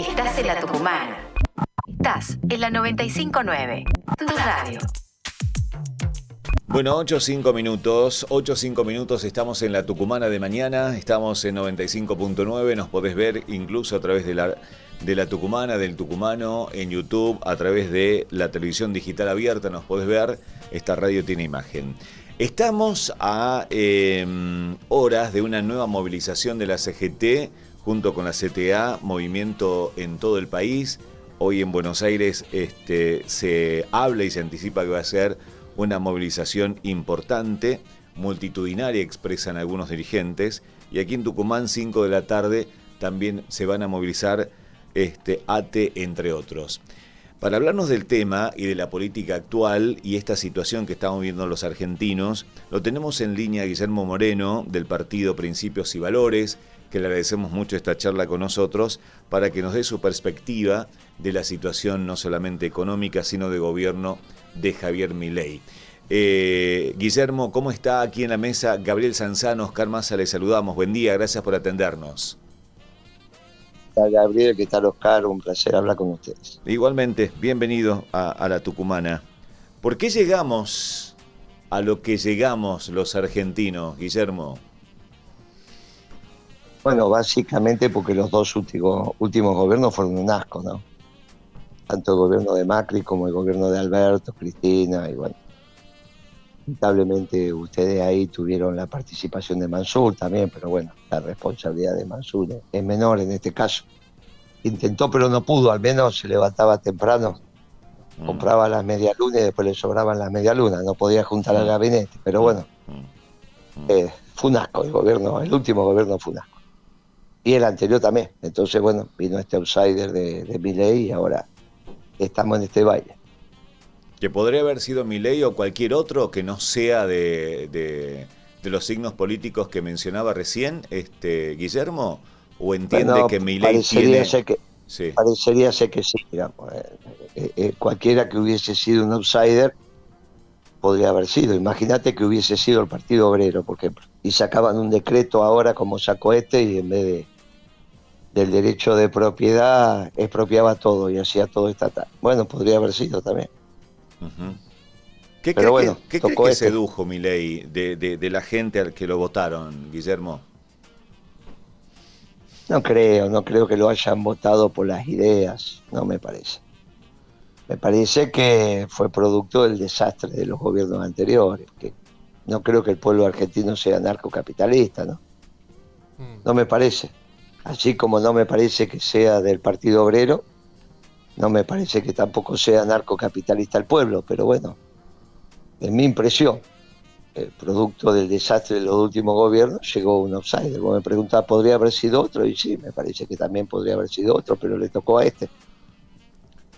[0.00, 1.30] Estás en la Tucumana.
[1.86, 3.84] Estás en la 959.
[4.16, 4.80] Tu radio.
[6.68, 11.56] Bueno, 8 5 minutos, 8 5 minutos, estamos en la Tucumana de mañana, estamos en
[11.56, 14.56] 95.9, nos podés ver incluso a través de la,
[15.02, 19.84] de la Tucumana, del Tucumano, en YouTube, a través de la televisión digital abierta, nos
[19.84, 20.38] podés ver,
[20.70, 21.94] esta radio tiene imagen.
[22.38, 27.50] Estamos a em, horas de una nueva movilización de la CGT
[27.84, 31.00] junto con la CTA, movimiento en todo el país.
[31.38, 35.38] Hoy en Buenos Aires este, se habla y se anticipa que va a ser
[35.76, 37.80] una movilización importante,
[38.14, 40.62] multitudinaria, expresan algunos dirigentes,
[40.92, 44.50] y aquí en Tucumán, 5 de la tarde, también se van a movilizar
[44.94, 46.80] este, ATE, entre otros.
[47.38, 51.46] Para hablarnos del tema y de la política actual y esta situación que estamos viendo
[51.46, 56.58] los argentinos, lo tenemos en línea Guillermo Moreno del partido Principios y Valores,
[56.90, 61.32] que le agradecemos mucho esta charla con nosotros para que nos dé su perspectiva de
[61.32, 64.18] la situación no solamente económica, sino de gobierno
[64.54, 65.60] de Javier Milei.
[66.10, 68.76] Eh, Guillermo, ¿cómo está aquí en la mesa?
[68.78, 70.74] Gabriel Sanzano, Oscar Massa, le saludamos.
[70.74, 72.36] Buen día, gracias por atendernos.
[73.94, 74.56] ¿Qué Gabriel?
[74.56, 75.26] ¿Qué tal, Oscar?
[75.26, 76.60] Un placer hablar con ustedes.
[76.66, 79.22] Igualmente, bienvenido a, a la Tucumana.
[79.80, 81.14] ¿Por qué llegamos
[81.70, 84.58] a lo que llegamos los argentinos, Guillermo?
[86.82, 90.82] Bueno, básicamente porque los dos últimos, últimos gobiernos fueron un asco, ¿no?
[91.86, 95.34] Tanto el gobierno de Macri como el gobierno de Alberto, Cristina, y bueno.
[96.66, 102.62] Lamentablemente ustedes ahí tuvieron la participación de Mansur también, pero bueno, la responsabilidad de Mansur
[102.70, 103.84] es menor en este caso.
[104.62, 107.40] Intentó pero no pudo, al menos se levantaba temprano,
[108.18, 108.26] mm.
[108.26, 111.68] compraba las medialunas y después le sobraban las medialunas, no podía juntar al mm.
[111.68, 113.90] gabinete, pero bueno, mm.
[113.90, 116.59] eh, fue un asco el gobierno, el último gobierno fue un asco
[117.44, 118.30] y el anterior también.
[118.42, 121.46] Entonces, bueno, vino este outsider de, de Miley y ahora
[122.18, 123.16] estamos en este baile.
[124.20, 129.14] Que podría haber sido Milei o cualquier otro que no sea de, de, los signos
[129.14, 132.20] políticos que mencionaba recién, este Guillermo,
[132.58, 134.24] o entiende que Milei tiene...
[134.24, 134.58] Ser que,
[135.14, 136.72] Parecería ser que sí, digamos.
[136.72, 136.82] Eh,
[137.36, 139.74] eh, eh, cualquiera que hubiese sido un outsider
[140.80, 141.54] podría haber sido.
[141.54, 145.98] Imagínate que hubiese sido el Partido Obrero, por ejemplo, y sacaban un decreto ahora como
[145.98, 147.26] sacó este y en vez de
[148.34, 152.06] del derecho de propiedad expropiaba todo y hacía todo estatal.
[152.20, 153.48] Bueno, podría haber sido también.
[155.42, 156.66] ¿Qué Pero bueno, que, ¿qué que este.
[156.66, 160.40] sedujo mi ley de, de, la gente al que lo votaron, Guillermo?
[162.68, 166.60] No creo, no creo que lo hayan votado por las ideas, no me parece.
[167.70, 171.94] Me parece que fue producto del desastre de los gobiernos anteriores, que
[172.46, 175.20] no creo que el pueblo argentino sea narcocapitalista, ¿no?
[176.18, 176.40] Mm.
[176.44, 177.12] No me parece.
[177.62, 180.42] Así como no me parece que sea del Partido Obrero,
[181.36, 184.76] no me parece que tampoco sea narcocapitalista el pueblo, pero bueno,
[185.78, 186.58] en mi impresión,
[187.36, 190.80] el producto del desastre de los últimos gobiernos, llegó un outsider.
[190.80, 192.44] Vos me preguntaba, ¿podría haber sido otro?
[192.44, 195.48] Y sí, me parece que también podría haber sido otro, pero le tocó a este.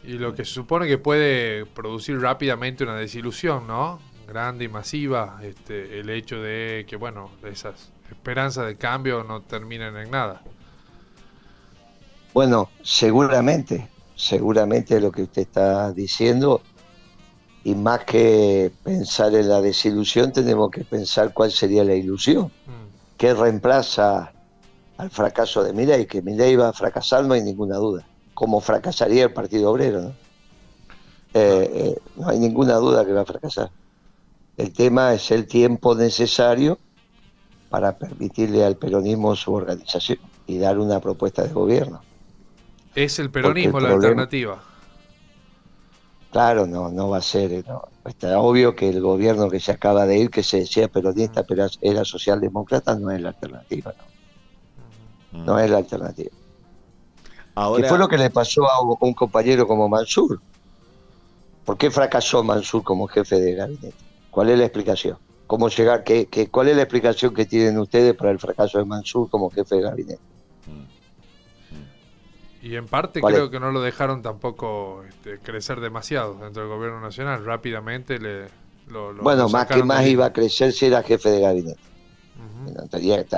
[0.05, 4.01] Y lo que se supone que puede producir rápidamente una desilusión, ¿no?
[4.27, 9.97] Grande y masiva, este, el hecho de que, bueno, esas esperanzas de cambio no terminen
[9.97, 10.43] en nada.
[12.35, 16.63] Bueno, seguramente, seguramente lo que usted está diciendo,
[17.63, 22.47] y más que pensar en la desilusión, tenemos que pensar cuál sería la ilusión.
[22.47, 23.17] Mm.
[23.19, 24.33] ¿Qué reemplaza
[24.97, 26.07] al fracaso de Milei?
[26.07, 28.05] Que Milei va a fracasar, no hay ninguna duda
[28.35, 30.03] como fracasaría el Partido Obrero.
[30.03, 30.09] ¿no?
[31.35, 33.71] Eh, eh, no hay ninguna duda que va a fracasar.
[34.57, 36.79] El tema es el tiempo necesario
[37.71, 42.03] para permitirle al peronismo su organización y dar una propuesta de gobierno.
[42.95, 44.63] ¿Es el peronismo la alternativa?
[46.31, 47.53] Claro, no, no va a ser.
[47.53, 47.65] Eh,
[48.05, 51.67] Está obvio que el gobierno que se acaba de ir, que se decía peronista, pero
[51.81, 53.95] era socialdemócrata, no es la alternativa.
[55.31, 56.31] No, no es la alternativa.
[57.55, 60.41] ¿Qué fue lo que le pasó a un compañero como Mansur?
[61.65, 63.93] ¿Por qué fracasó Mansur como jefe de gabinete?
[64.31, 65.19] ¿Cuál es la explicación?
[65.47, 66.03] ¿Cómo llegar?
[66.03, 69.77] Qué, cuál es la explicación que tienen ustedes para el fracaso de Mansur como jefe
[69.77, 70.23] de gabinete?
[72.63, 77.01] Y en parte creo que no lo dejaron tampoco este, crecer demasiado dentro del gobierno
[77.01, 77.45] nacional.
[77.45, 78.47] Rápidamente le...
[78.89, 81.92] Lo, bueno, más que más iba a crecer si era jefe de gabinete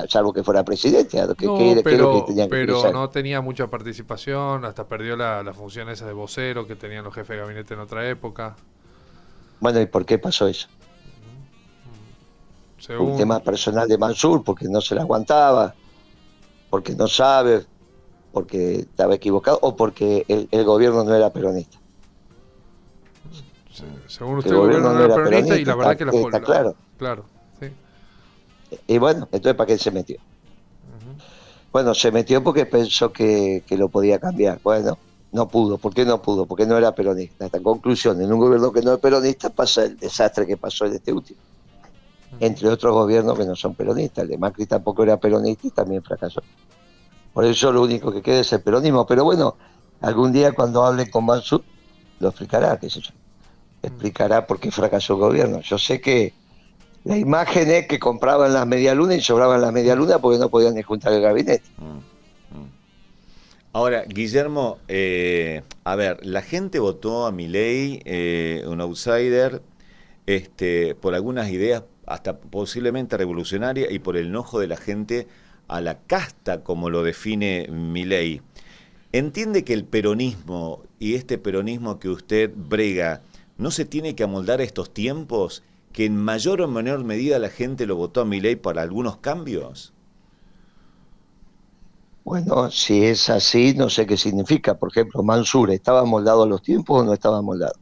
[0.09, 1.19] salvo que fuera presidente.
[1.83, 2.11] pero,
[2.91, 7.13] no tenía mucha participación, hasta perdió la, la función esa de vocero que tenían los
[7.13, 8.55] jefes de gabinete en otra época.
[9.59, 10.67] Bueno, ¿y por qué pasó eso?
[12.99, 15.73] Un tema personal de Mansur, porque no se la aguantaba,
[16.69, 17.65] porque no sabe.
[18.31, 21.79] porque estaba equivocado o porque el, el gobierno no era peronista.
[23.71, 26.75] Se- Según usted, el gobierno no era peronista y la verdad que la está claro.
[26.97, 27.25] Claro.
[28.87, 30.17] Y bueno, entonces ¿para qué se metió?
[31.71, 34.59] Bueno, se metió porque pensó que, que lo podía cambiar.
[34.63, 34.97] Bueno,
[35.35, 35.77] no pudo.
[35.77, 36.45] ¿Por qué no pudo?
[36.45, 37.45] Porque no era peronista.
[37.45, 40.93] Esta conclusión, en un gobierno que no es peronista pasa el desastre que pasó en
[40.93, 41.39] este último.
[42.39, 44.23] Entre otros gobiernos que no son peronistas.
[44.23, 46.41] El de Macri tampoco era peronista y también fracasó.
[47.33, 49.05] Por eso lo único que queda es el peronismo.
[49.05, 49.57] Pero bueno,
[49.99, 51.63] algún día cuando hable con Mansur,
[52.19, 53.11] lo explicará, qué sé yo.
[53.81, 55.59] Explicará por qué fracasó el gobierno.
[55.59, 56.33] Yo sé que
[57.05, 61.13] la imagen es que compraban las medialunas y sobraban las medialunas porque no podían juntar
[61.13, 61.63] el gabinete.
[61.77, 62.69] Mm, mm.
[63.73, 69.61] Ahora, Guillermo, eh, a ver, la gente votó a Milei, eh, un outsider,
[70.25, 75.27] este, por algunas ideas hasta posiblemente revolucionarias y por el enojo de la gente
[75.67, 78.41] a la casta, como lo define Milei.
[79.11, 83.21] ¿Entiende que el peronismo y este peronismo que usted brega
[83.59, 85.63] no se tiene que amoldar a estos tiempos?
[85.95, 89.93] ¿Que en mayor o menor medida la gente lo votó a Milei para algunos cambios?
[92.25, 94.77] Bueno, si es así, no sé qué significa.
[94.77, 97.75] Por ejemplo, Mansur, ¿estaba moldado a los tiempos o no estaba moldado?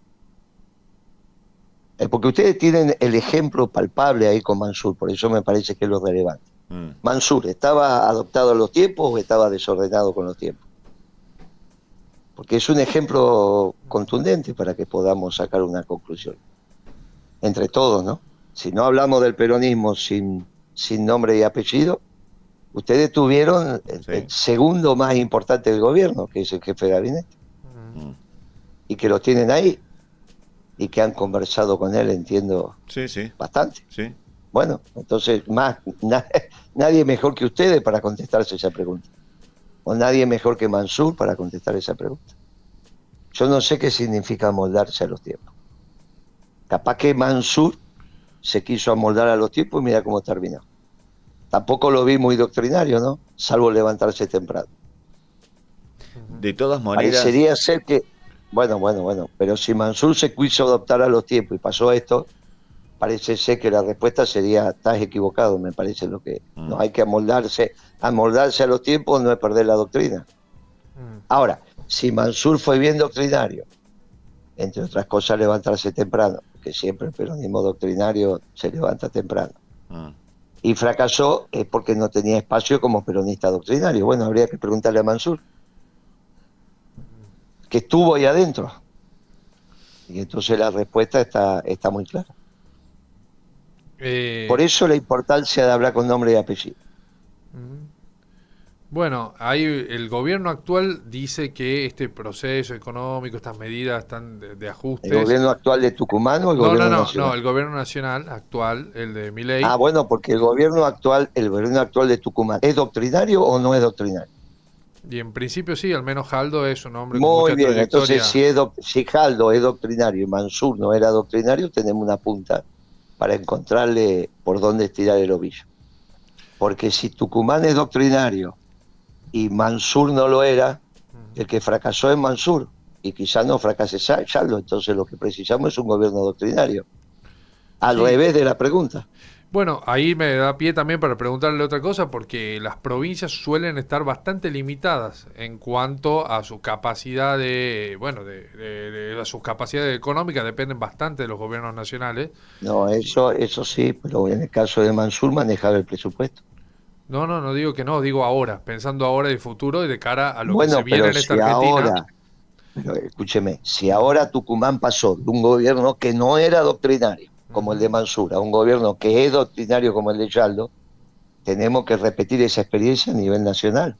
[1.97, 5.85] Eh, porque ustedes tienen el ejemplo palpable ahí con Mansur, por eso me parece que
[5.85, 6.45] es lo relevante.
[6.69, 6.89] Mm.
[7.01, 10.67] Mansur, ¿estaba adoptado a los tiempos o estaba desordenado con los tiempos?
[12.35, 16.35] Porque es un ejemplo contundente para que podamos sacar una conclusión.
[17.43, 18.19] Entre todos, ¿no?
[18.53, 22.01] Si no hablamos del peronismo sin, sin nombre y apellido,
[22.73, 24.11] ustedes tuvieron el, Sí.
[24.11, 27.37] el segundo más importante del gobierno, que es el jefe de gabinete,
[27.95, 28.11] Mm.
[28.87, 29.77] y que lo tienen ahí,
[30.77, 33.81] y que han conversado con él, entiendo, Sí, sí, bastante.
[33.89, 34.11] sí.
[34.51, 36.25] Bueno, entonces más na-
[36.75, 39.07] nadie mejor que ustedes para contestarse esa pregunta.
[39.83, 42.33] O nadie mejor que Mansur para contestar esa pregunta.
[43.33, 45.52] Yo no sé qué significa amoldarse a los tiempos.
[46.73, 47.75] Capaz que Mansur
[48.41, 50.61] se quiso amoldar a los tiempos y mira cómo terminó.
[51.51, 53.19] Tampoco lo vi muy doctrinario, ¿no?
[53.35, 54.65] Salvo levantarse temprano.
[56.41, 58.01] De todas maneras, Parecería ser que,
[58.51, 62.25] bueno, bueno, bueno, pero si Mansur se quiso adoptar a los tiempos y pasó esto,
[62.97, 66.41] parece ser que la respuesta sería, estás equivocado, me parece lo que...
[66.55, 66.69] Mm.
[66.69, 70.25] No hay que amoldarse, amoldarse a los tiempos no es perder la doctrina.
[70.95, 71.19] Mm.
[71.29, 73.63] Ahora, si Mansur fue bien doctrinario,
[74.57, 79.53] entre otras cosas levantarse temprano, que siempre el peronismo doctrinario se levanta temprano,
[79.89, 80.09] mm,
[80.61, 84.05] y fracasó es porque no tenía espacio como peronista doctrinario.
[84.05, 85.39] Bueno, habría que preguntarle a Mansur,
[87.69, 88.71] que estuvo ahí adentro.
[90.07, 92.29] Y entonces la respuesta está, está muy clara.
[93.99, 96.75] Eh, Por eso la importancia de hablar con nombre y apellido.
[98.93, 104.69] Bueno, ahí el gobierno actual dice que este proceso económico, estas medidas están de, de
[104.69, 105.11] ajustes.
[105.11, 107.29] ¿El gobierno actual de Tucumán o el no, gobierno no, no, nacional?
[107.29, 109.63] no, el gobierno nacional actual, el de Milei.
[109.63, 113.73] Ah, bueno, porque el gobierno actual, el gobierno actual de Tucumán, ¿es doctrinario o no
[113.73, 114.31] es doctrinario?
[115.09, 118.25] Y en principio sí, al menos Jaldo es un hombre con Muy mucha bien, entonces
[118.25, 122.65] si, es doc- si Jaldo es doctrinario y Mansur no era doctrinario, tenemos una punta
[123.17, 125.63] para encontrarle por dónde estirar el ovillo.
[126.57, 128.59] Porque si Tucumán es doctrinario
[129.33, 130.83] y Mansur no lo era,
[131.35, 132.71] el que fracasó es Mansur
[133.01, 136.87] y quizás no fracase Jaldo, entonces lo que precisamos es un gobierno doctrinario.
[137.81, 138.01] Al Sí.
[138.01, 139.09] revés de la pregunta.
[139.51, 144.03] Bueno, ahí me da pie también para preguntarle otra cosa, porque las provincias suelen estar
[144.03, 149.95] bastante limitadas en cuanto a su capacidad de, bueno, de, de- de- a sus capacidades
[149.95, 152.31] económicas dependen bastante de los gobiernos nacionales.
[152.61, 156.41] No, eso, eso sí, pero en el caso de Mansur manejaba el presupuesto.
[157.07, 160.31] No, no, no digo que no, digo ahora, pensando ahora y futuro y de cara
[160.31, 161.93] a lo bueno, que se viene en esta si Argentina.
[161.93, 162.09] ahora,
[162.73, 167.79] pero escúcheme, si ahora Tucumán pasó de un gobierno que no era doctrinario, como el
[167.79, 170.73] de Mansur, a un gobierno que es doctrinario como el de Yaldo,
[171.43, 173.97] tenemos que repetir esa experiencia a nivel nacional.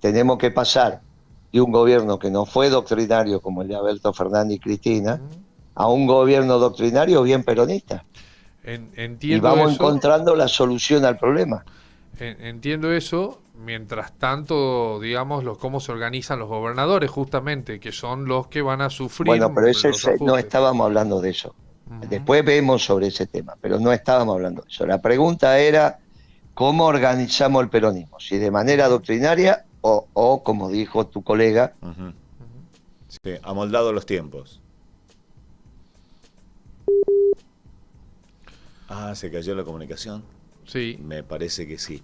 [0.00, 1.04] Tenemos que pasar
[1.52, 5.22] de un gobierno que no fue doctrinario como el de Alberto Fernández y Cristina,
[5.74, 8.06] a un gobierno doctrinario bien peronista.
[8.62, 8.90] En-
[9.26, 9.72] Y entiendo vamos eso.
[9.72, 11.64] encontrando la solución al problema.
[12.20, 18.26] En- Entiendo eso, mientras tanto, digamos, los, cómo se organizan los gobernadores, justamente, que son
[18.26, 19.26] los que van a sufrir.
[19.26, 21.54] Bueno, pero ese, ese- no estábamos hablando de eso.
[22.02, 24.86] Después vemos sobre ese tema, pero no estábamos hablando de eso.
[24.86, 25.98] La pregunta era
[26.54, 32.12] cómo organizamos el peronismo, si de manera doctrinaria o, o como dijo tu colega, ujú.
[33.08, 34.60] Sí, amoldado los tiempos.
[38.88, 40.22] Ah, se cayó la comunicación.
[40.70, 40.98] Sí.
[41.02, 42.02] Me parece que sí.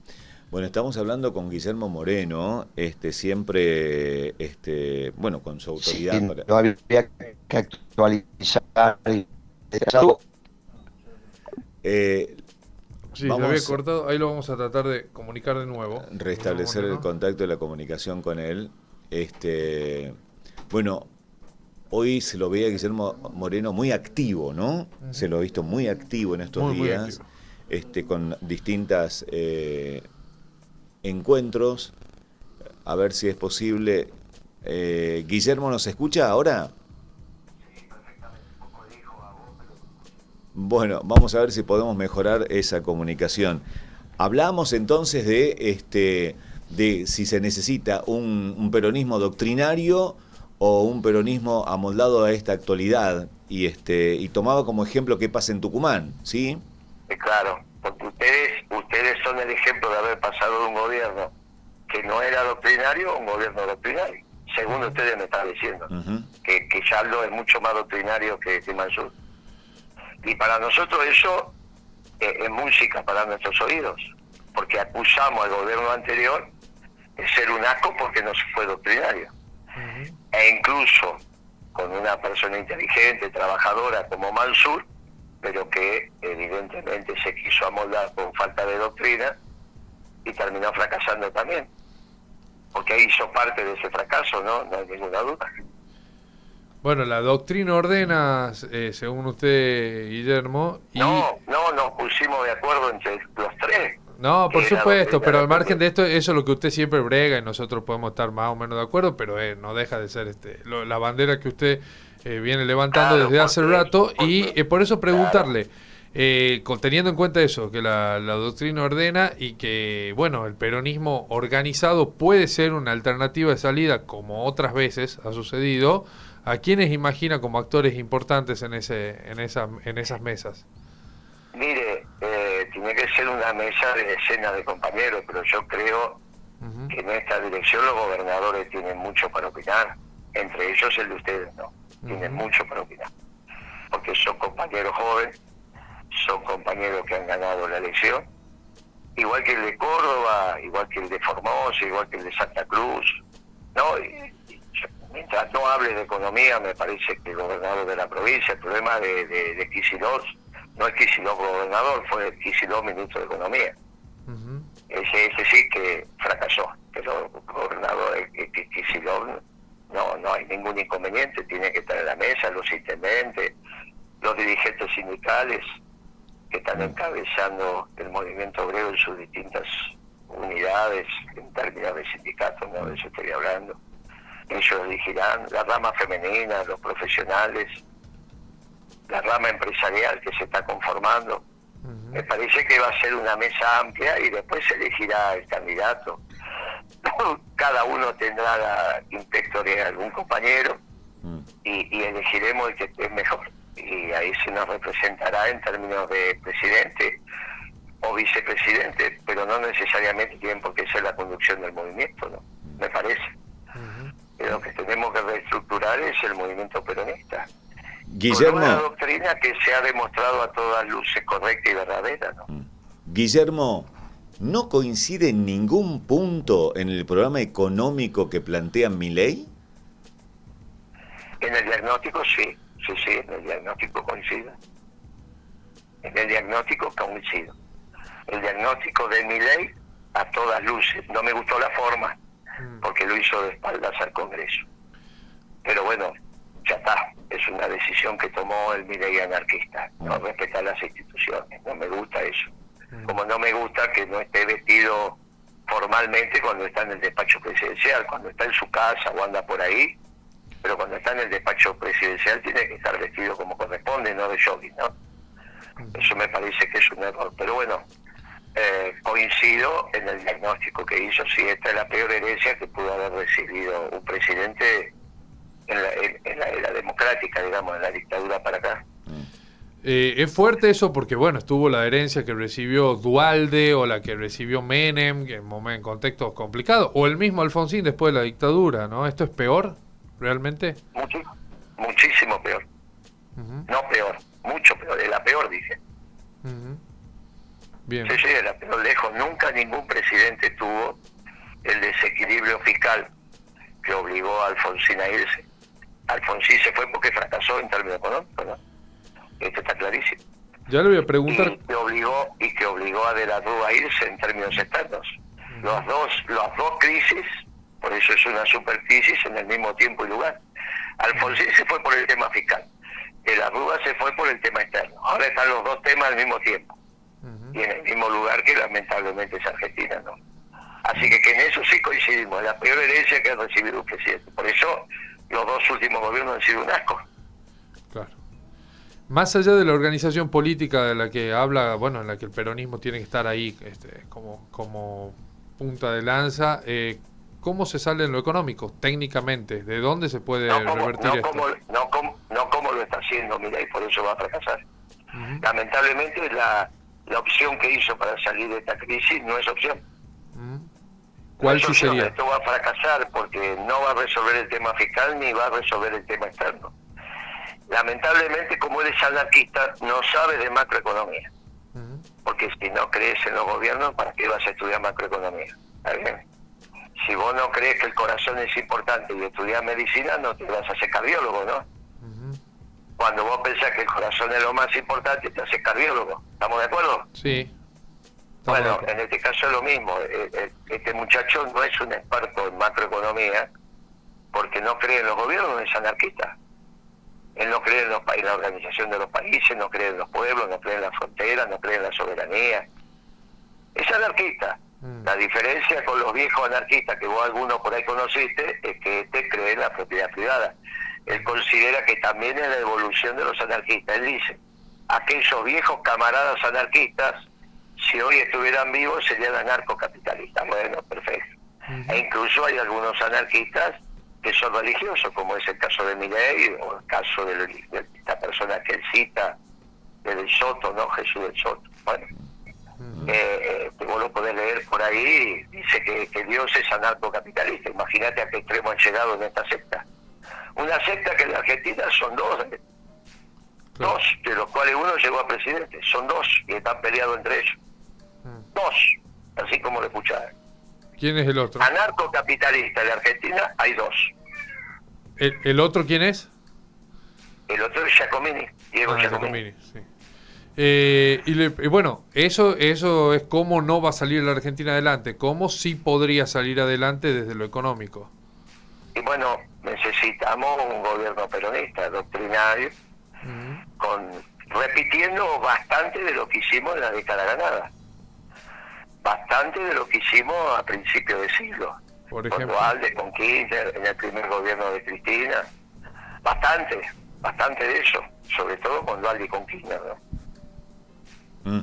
[0.50, 6.18] Bueno, estamos hablando con Guillermo Moreno, este siempre, este, bueno, con su autoridad.
[6.18, 6.76] Sí, no había
[7.48, 8.98] que actualizar.
[11.82, 12.36] Eh,
[13.16, 16.04] Sí, lo había cortado, ahí lo vamos a tratar de comunicar de nuevo.
[16.10, 18.70] Restablecer el contacto y la comunicación con él.
[19.10, 20.12] Este,
[20.70, 21.06] bueno,
[21.88, 24.86] hoy se lo veía Guillermo Moreno muy activo, ¿no?
[25.12, 27.22] Se lo ha visto muy activo en estos días,
[27.68, 30.02] este, con distintas eh,
[31.02, 31.92] encuentros.
[32.84, 34.08] A ver si es posible.
[34.64, 36.70] Eh, Guillermo, ¿nos escucha ahora?
[40.54, 43.60] Bueno, vamos a ver si podemos mejorar esa comunicación.
[44.16, 46.34] Hablamos entonces de este
[46.70, 50.16] de si se necesita un, peronismo doctrinario
[50.58, 55.52] o un peronismo amoldado a esta actualidad y este y tomaba como ejemplo qué pasa
[55.52, 56.56] en Tucumán, ¿sí?
[57.08, 61.32] Claro, porque ustedes ustedes son el ejemplo de haber pasado de un gobierno
[61.88, 65.86] que no era doctrinario a un gobierno doctrinario, según ustedes me están diciendo,
[66.44, 69.12] que, que Yaldo es mucho más doctrinario que, que Mansur.
[70.24, 71.52] Y para nosotros eso
[72.20, 74.00] eh, es música para nuestros oídos,
[74.54, 76.48] porque acusamos al gobierno anterior
[77.16, 79.30] de ser un asco porque no se fue doctrinario.
[80.32, 81.18] E incluso
[81.72, 84.86] con una persona inteligente, trabajadora como Mansur,
[85.40, 89.36] pero que evidentemente se quiso amoldar con falta de doctrina
[90.24, 91.68] y terminó fracasando también.
[92.72, 94.64] Porque hizo parte de ese fracaso, ¿no?
[94.64, 95.50] No hay ninguna duda.
[96.82, 100.80] Bueno, la doctrina ordena, eh, según usted, Guillermo.
[100.92, 100.98] Y...
[100.98, 103.98] No, no, nos pusimos de acuerdo entre los tres.
[104.18, 107.38] No, por supuesto, pero al margen de esto, eso es lo que usted siempre brega
[107.38, 110.28] y nosotros podemos estar más o menos de acuerdo, pero eh, no deja de ser
[110.28, 111.80] este la bandera que usted
[112.26, 115.68] eh, viene levantando desde hace rato y por eso preguntarle,
[116.12, 122.10] teniendo en cuenta eso, que la, la, doctrina ordena y que, bueno, el peronismo organizado
[122.10, 126.06] puede ser una alternativa de salida como otras veces ha sucedido,
[126.46, 130.64] ¿A quiénes imagina como actores importantes en ese en esa en esas mesas?
[131.54, 136.20] Mire, eh, tiene que ser una mesa de decenas de compañeros, pero yo creo
[136.88, 139.96] que en esta dirección los gobernadores tienen mucho para opinar,
[140.34, 141.72] entre ellos el de ustedes no,
[142.06, 143.08] tienen mucho para opinar,
[143.90, 145.40] porque son compañeros jóvenes,
[146.26, 148.24] son compañeros que han ganado la elección,
[149.16, 152.64] igual que el de Córdoba, igual que el de Formosa, igual que el de Santa
[152.66, 153.22] Cruz,
[153.74, 153.84] ¿no?
[155.12, 159.00] mientras no hable de economía, me parece que el gobernador de la provincia, el problema
[159.00, 159.66] de, de, de
[160.76, 163.74] no es Kicillof gobernador, fue Kicillof ministro de Economía.
[164.88, 168.30] ese, ese sí que fracasó, pero gobernador
[168.74, 169.40] Kicillof
[169.92, 173.52] no, no hay ningún inconveniente, tiene que estar en la mesa, los intendentes,
[174.20, 175.60] los dirigentes sindicales
[176.50, 179.66] que están encabezando el movimiento obrero en sus distintas
[180.28, 183.78] unidades, en términos de sindicatos, no de eso estoy hablando.
[184.48, 187.66] Ellos elegirán la rama femenina, los profesionales,
[189.08, 191.42] la rama empresarial que se está conformando.
[192.10, 196.20] Me parece que va a ser una mesa amplia y después se elegirá el candidato.
[197.56, 200.76] Cada uno tendrá la inspectoría de algún compañero
[201.22, 201.38] mm.
[201.64, 203.50] y, elegiremos el que esté mejor.
[203.76, 207.20] Y ahí se nos representará en términos de presidente
[208.00, 212.42] o vicepresidente, pero no necesariamente tienen por qué ser la conducción del movimiento, ¿no?
[212.78, 213.22] Me parece
[214.38, 217.46] lo que tenemos que reestructurar es el movimiento peronista.
[218.08, 218.58] Guillermo.
[218.58, 222.32] una doctrina que se ha demostrado a todas luces correcta y verdadera.
[222.32, 222.44] ¿no?
[222.48, 222.66] Mm.
[223.06, 223.86] Guillermo,
[224.40, 229.48] ¿no coincide en ningún punto en el programa económico que plantea mi ley?
[231.40, 234.50] En el diagnóstico sí, sí, sí, en el diagnóstico coincide.
[236.02, 237.54] En el diagnóstico coincido.
[238.28, 239.70] El diagnóstico de mi ley
[240.14, 241.04] a todas luces.
[241.08, 242.16] No me gustó la forma,
[242.58, 242.80] Mm.
[242.80, 244.62] porque lo hizo de espaldas al Congreso.
[245.62, 246.12] Pero bueno,
[246.68, 250.22] ya está, es una decisión que tomó el Milei anarquista, no mm.
[250.24, 252.50] respetar las instituciones, no me gusta eso.
[253.04, 255.18] Como no me gusta que no esté vestido
[255.66, 259.60] formalmente cuando está en el despacho presidencial, cuando está en su casa o anda por
[259.60, 259.98] ahí,
[260.62, 264.38] pero cuando está en el despacho presidencial tiene que estar vestido como corresponde, no de
[264.40, 264.94] jogging, ¿no?
[265.98, 267.32] Eso me parece que es un error.
[267.36, 267.82] Pero bueno,
[268.54, 272.92] eh, coincido en el diagnóstico que hizo, si esta es la peor herencia que pudo
[272.94, 274.94] haber recibido un presidente
[275.66, 278.84] en la, era democrática, digamos, en la dictadura para acá.
[279.88, 284.16] Eh, es fuerte eso porque, bueno, estuvo la herencia que recibió Dualde o la que
[284.16, 288.88] recibió Menem, que en, en contextos complicados, o el mismo Alfonsín después de la dictadura,
[288.88, 289.06] ¿no?
[289.06, 289.76] ¿Esto es peor,
[290.18, 290.74] realmente?
[291.78, 292.66] muchísimo peor.
[293.36, 295.78] No peor, mucho peor, es la peor, dije.
[297.86, 298.08] Bien.
[298.10, 298.28] Sí, sí,
[298.58, 299.12] pero lejos.
[299.16, 300.98] Nunca ningún presidente tuvo
[301.62, 303.08] el desequilibrio fiscal
[303.84, 305.44] que obligó a Alfonsín a irse.
[306.08, 308.65] Alfonsín se fue porque fracasó en términos económicos, ¿no?
[309.40, 310.22] Esto está clarísimo.
[310.68, 311.52] Ya le voy a preguntar.
[311.52, 315.06] Y que obligó, y que obligó a De la Rúa a irse en términos externos.
[315.62, 317.24] Los dos, las dos crisis,
[317.80, 320.40] por eso es una supercrisis en el mismo tiempo y lugar.
[320.98, 322.64] Alfonsín se fue por el tema fiscal.
[323.24, 324.96] De la Rúa se fue por el tema externo.
[325.04, 326.78] Ahora están los dos temas al mismo tiempo.
[327.52, 330.12] Y en el mismo lugar que lamentablemente es Argentina, ¿no?
[330.84, 334.30] Así que, que en eso sí coincidimos, la peor herencia que ha recibido un presidente.
[334.32, 334.86] Por eso
[335.30, 337.00] los dos últimos gobiernos han sido un asco.
[339.08, 342.32] Más allá de la organización política de la que habla, bueno, en la que el
[342.32, 345.14] peronismo tiene que estar ahí este, como, como
[345.58, 346.98] punta de lanza, eh,
[347.40, 349.62] ¿cómo se sale en lo económico, técnicamente?
[349.62, 351.30] ¿De dónde se puede revertir no esto?
[351.30, 354.64] Como, no, como, no como lo está haciendo, mira, y por eso va a fracasar.
[355.40, 356.68] Lamentablemente la,
[357.06, 359.80] la opción que hizo para salir de esta crisis no es opción.
[361.38, 362.06] ¿Cuál sí sería?
[362.06, 365.50] Esto va a fracasar porque no va a resolver el tema fiscal ni va a
[365.50, 366.72] resolver el tema externo.
[367.68, 371.30] Lamentablemente, como eres anarquista, no sabes de macroeconomía.
[372.24, 375.54] Porque si no crees en los gobiernos, ¿para qué vas a estudiar macroeconomía?
[377.06, 380.68] Si vos no crees que el corazón es importante y estudias medicina, no te vas
[380.68, 381.76] a ser cardiólogo, ¿no?
[382.96, 386.22] Cuando vos pensás que el corazón es lo más importante, te haces cardiólogo.
[386.32, 387.06] ¿Estamos de acuerdo?
[387.12, 387.52] Sí.
[388.46, 389.98] Bueno, en este caso es lo mismo.
[390.00, 393.50] Eh, eh, este muchacho no es un experto en macroeconomía
[394.32, 396.36] porque no cree en los gobiernos, es anarquista.
[397.36, 400.08] Él no cree en, los, en la organización de los países, no cree en los
[400.10, 402.66] pueblos, no cree en la frontera, no cree en la soberanía.
[403.74, 404.58] Es anarquista.
[404.80, 405.04] Mm.
[405.04, 409.28] La diferencia con los viejos anarquistas que vos algunos por ahí conociste es que este
[409.28, 410.54] cree en la propiedad privada.
[411.04, 413.96] Él considera que también es la evolución de los anarquistas.
[413.96, 414.38] Él dice,
[414.88, 417.14] aquellos viejos camaradas anarquistas
[417.90, 420.46] si hoy estuvieran vivos serían anarcocapitalistas.
[420.46, 421.36] Bueno, perfecto.
[421.88, 423.74] E incluso hay algunos anarquistas
[424.26, 428.60] que son religiosos, como es el caso de Milei o el caso de, esta persona
[428.64, 429.38] que él cita,
[430.02, 430.88] del Soto, ¿no?
[430.88, 431.62] Jesús del Soto.
[431.84, 432.06] Bueno,
[433.06, 437.70] eh, eh, vos lo podés leer por ahí, dice que, que Dios es anarcocapitalista.
[437.70, 439.86] Imagínate a qué extremo han llegado en esta secta.
[440.56, 442.46] Una secta que en la Argentina son dos,
[443.74, 447.58] dos, de los cuales uno llegó a presidente, son dos y están peleados entre ellos.
[448.54, 448.96] Dos,
[449.36, 450.34] así como lo escucharon.
[450.98, 451.62] ¿Quién es el otro?
[451.62, 454.15] Anarcocapitalista de Argentina hay dos.
[455.18, 456.28] ¿El, otro quién es?
[457.48, 459.52] El otro es Giacomini, Diego ah, Giacomini.
[459.72, 459.80] sí.
[460.58, 465.50] Eh, y, bueno, eso, eso es cómo no va a salir la Argentina adelante, cómo
[465.50, 468.10] sí podría salir adelante desde lo económico.
[468.94, 472.70] Y bueno, necesitamos un gobierno peronista, doctrinario,
[473.76, 474.08] con
[474.48, 477.70] repitiendo bastante de lo que hicimos en la década ganada
[479.06, 481.76] bastante de lo que hicimos a principios de siglo.
[482.16, 482.56] Por ejemplo.
[482.56, 485.44] Con Alde, con Kirchner, en el primer gobierno de Cristina.
[486.22, 486.80] Bastante,
[487.20, 488.02] bastante de eso.
[488.34, 489.82] Sobre todo con Dualde y con Kirchner,
[491.44, 491.60] mm.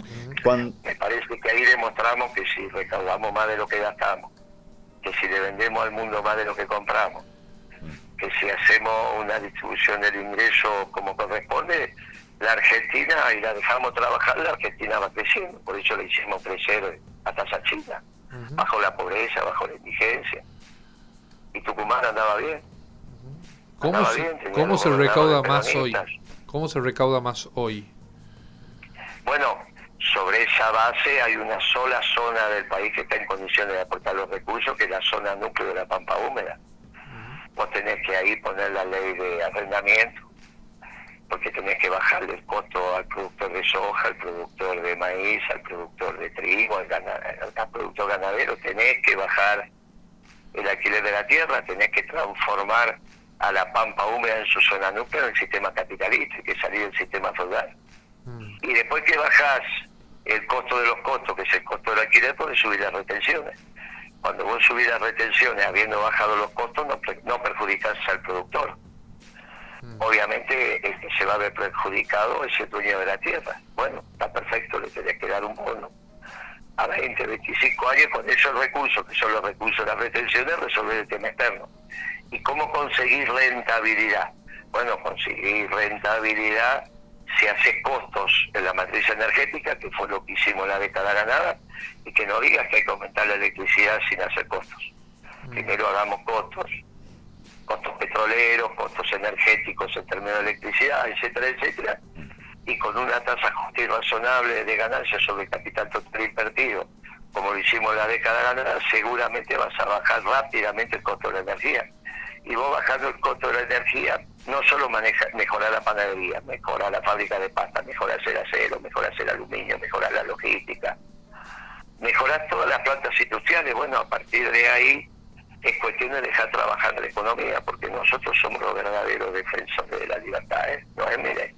[0.83, 4.31] Me parece que ahí demostramos que si recaudamos más de lo que gastamos,
[5.01, 7.25] que si le vendemos al mundo más de lo que compramos,
[7.81, 8.17] mm.
[8.17, 11.95] que si hacemos una distribución del ingreso como corresponde,
[12.39, 15.59] la Argentina y la dejamos trabajar, la Argentina va creciendo.
[15.61, 18.03] Por eso le hicimos crecer a tasa china,
[18.51, 20.43] bajo la pobreza, bajo la indigencia.
[21.53, 22.61] Y Tucumán andaba bien.
[23.79, 25.95] ¿Cómo, se, ¿cómo se recauda más hoy?
[26.45, 27.85] ¿Cómo se recauda más hoy?
[29.25, 29.57] Bueno,
[30.13, 34.15] sobre esa base hay una sola zona del país que está en condiciones de aportar
[34.15, 36.57] los recursos, que es la zona núcleo de la Pampa Húmeda.
[37.55, 40.21] Vos tenés que ahí poner la ley de arrendamiento,
[41.29, 45.61] porque tenés que bajarle el costo al productor de soja, al productor de maíz, al
[45.61, 49.69] productor de trigo, al, productor ganadero, tenés que bajar
[50.53, 52.99] el alquiler de la tierra, tenés que transformar
[53.39, 56.81] a la pampa húmeda en su zona núclea en el sistema capitalista, y que salir
[56.81, 57.75] del sistema feudal.
[58.25, 58.57] Mm.
[58.61, 59.61] Y después que bajás
[60.25, 63.59] el costo de los costos, que es el costo del alquiler, podés subir las retenciones.
[64.21, 68.77] Cuando vos subís las retenciones habiendo bajado los costos, no, no perjudicás al productor
[69.83, 70.01] Mm.
[70.01, 73.59] obviamente el que se va a ver perjudicado es el dueño de la tierra.
[73.75, 75.91] Bueno, está perfecto, le tenés que dar un bono
[76.77, 80.97] a 20, 25 años con esos recursos, que son los recursos de las retenciones, resolver
[80.97, 81.69] el tema externo.
[82.31, 84.31] ¿Y cómo conseguir rentabilidad?
[84.71, 86.89] Bueno, conseguir rentabilidad
[87.37, 91.57] si hace costos en la matriz energética, que fue lo que hicimos la década ganada,
[92.05, 94.93] y que no digas que hay que aumentar la electricidad sin hacer costos.
[95.43, 95.49] Mm.
[95.49, 96.71] Primero hagamos costos,
[97.65, 101.99] costos petroleros, costos energéticos en términos de electricidad, etcétera, etcétera,
[102.65, 106.87] y con una tasa justa y razonable de ganancia sobre el capital total invertido,
[107.33, 111.35] como lo hicimos en la década ganada, seguramente vas a bajar rápidamente el costo de
[111.35, 111.89] la energía.
[112.45, 116.91] Y vos bajando el costo de la energía, no solo maneja, mejorar la panadería, mejorar
[116.91, 120.97] la fábrica de pasta, mejorar el acero, mejorar el aluminio, mejorar la logística,
[121.99, 123.73] mejorar todas las plantas industriales.
[123.73, 125.09] Bueno, a partir de ahí
[125.63, 130.17] es cuestión de dejar trabajar la economía, porque nosotros somos los verdaderos defensores de la
[130.17, 130.85] libertad, ¿eh?
[130.95, 131.55] No es, mire,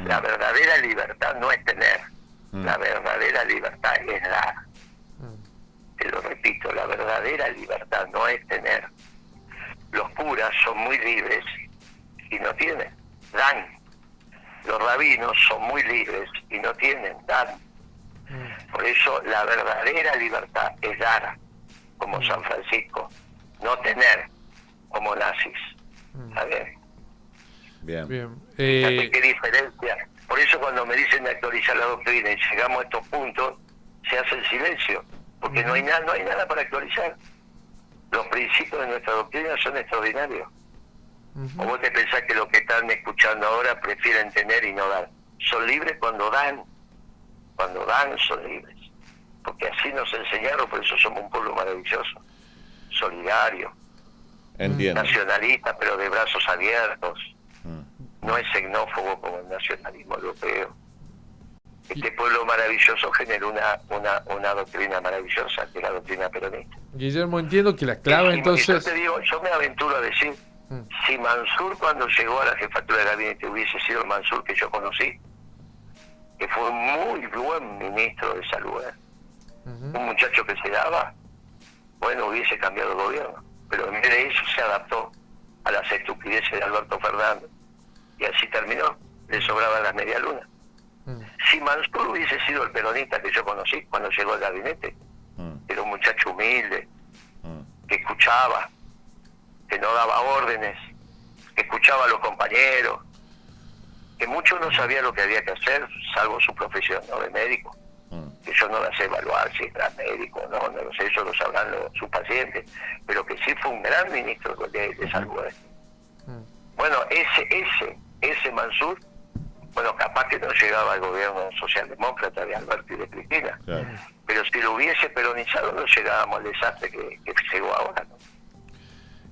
[0.00, 0.22] la mm.
[0.22, 2.00] verdadera libertad no es tener,
[2.52, 2.64] mm.
[2.64, 4.54] la verdadera libertad es dar.
[5.18, 5.96] Mm.
[5.96, 8.86] Te lo repito, la verdadera libertad no es tener.
[9.92, 11.44] Los curas son muy libres
[12.30, 12.94] y no tienen,
[13.32, 13.66] dan.
[14.66, 17.58] Los rabinos son muy libres y no tienen, dan.
[18.70, 21.36] Por eso la verdadera libertad es dar,
[21.98, 23.08] como San Francisco
[23.62, 24.28] no tener
[24.88, 25.56] como nazis.
[26.14, 26.34] Mm.
[27.82, 28.08] Bien.
[28.08, 28.34] Bien.
[28.58, 29.10] Eh...
[29.12, 30.08] qué diferencia.
[30.28, 33.58] Por eso cuando me dicen de actualizar la doctrina y llegamos a estos puntos,
[34.08, 35.04] se hace el silencio,
[35.40, 37.16] porque no hay nada, no hay nada para actualizar.
[38.12, 40.48] Los principios de nuestra doctrina son extraordinarios.
[41.56, 45.08] ¿O vos te pensás que lo que están escuchando ahora prefieren tener y no dar?
[45.38, 46.62] Son libres cuando dan.
[47.56, 48.76] Cuando dan son libres.
[49.44, 52.20] Porque así nos enseñaron, por eso somos un pueblo maravilloso
[52.90, 53.72] solidario,
[54.58, 57.18] nacionalista, pero de brazos abiertos.
[57.64, 58.26] Mm.
[58.26, 60.74] No es xenófobo como el nacionalismo europeo.
[61.88, 66.76] Este pueblo maravilloso generó una, una, una doctrina maravillosa, que es la doctrina peronista.
[66.92, 68.84] Guillermo, entiendo que la clave entonces...
[68.84, 70.34] Yo te digo, yo me aventuro a decir,
[70.68, 70.80] mm.
[71.06, 74.70] si Mansur cuando llegó a la jefatura de gabinete hubiese sido el Mansur que yo
[74.70, 75.18] conocí,
[76.38, 78.94] que fue un muy buen ministro de salud, ¿eh?
[79.66, 81.12] un muchacho que se daba,
[82.00, 83.44] bueno, hubiese cambiado el gobierno.
[83.68, 85.12] Pero en vez de eso se adaptó
[85.64, 87.48] a las estupideces de Alberto Fernández.
[88.18, 88.96] Y así terminó.
[89.28, 90.46] Le sobraban las medialunas.
[91.04, 91.20] Mm.
[91.50, 94.96] Si Mansur hubiese sido el peronista que yo conocí cuando llegó al gabinete,
[95.36, 95.52] mm.
[95.68, 96.88] era un muchacho humilde,
[97.42, 97.86] mm.
[97.86, 98.68] que escuchaba,
[99.68, 100.76] que no daba órdenes,
[101.54, 103.00] que escuchaba a los compañeros,
[104.18, 107.20] que mucho no sabía lo que había que hacer, salvo su profesión ¿no?
[107.20, 107.79] de médico
[108.46, 111.68] yo no la sé evaluar si era médico no, no lo sé, eso lo sabrán
[111.98, 112.70] sus pacientes,
[113.06, 115.44] pero que sí fue un gran ministro de, salud.
[115.46, 115.54] ¿eh?
[116.26, 116.76] Mm.
[116.76, 118.98] Bueno, ese, ese, ese Mansur,
[119.74, 123.60] bueno, capaz que no llegaba al gobierno socialdemócrata de Alberto y de Cristina,
[124.26, 128.04] pero si lo hubiese peronizado no llegábamos al desastre que, que llegó ahora.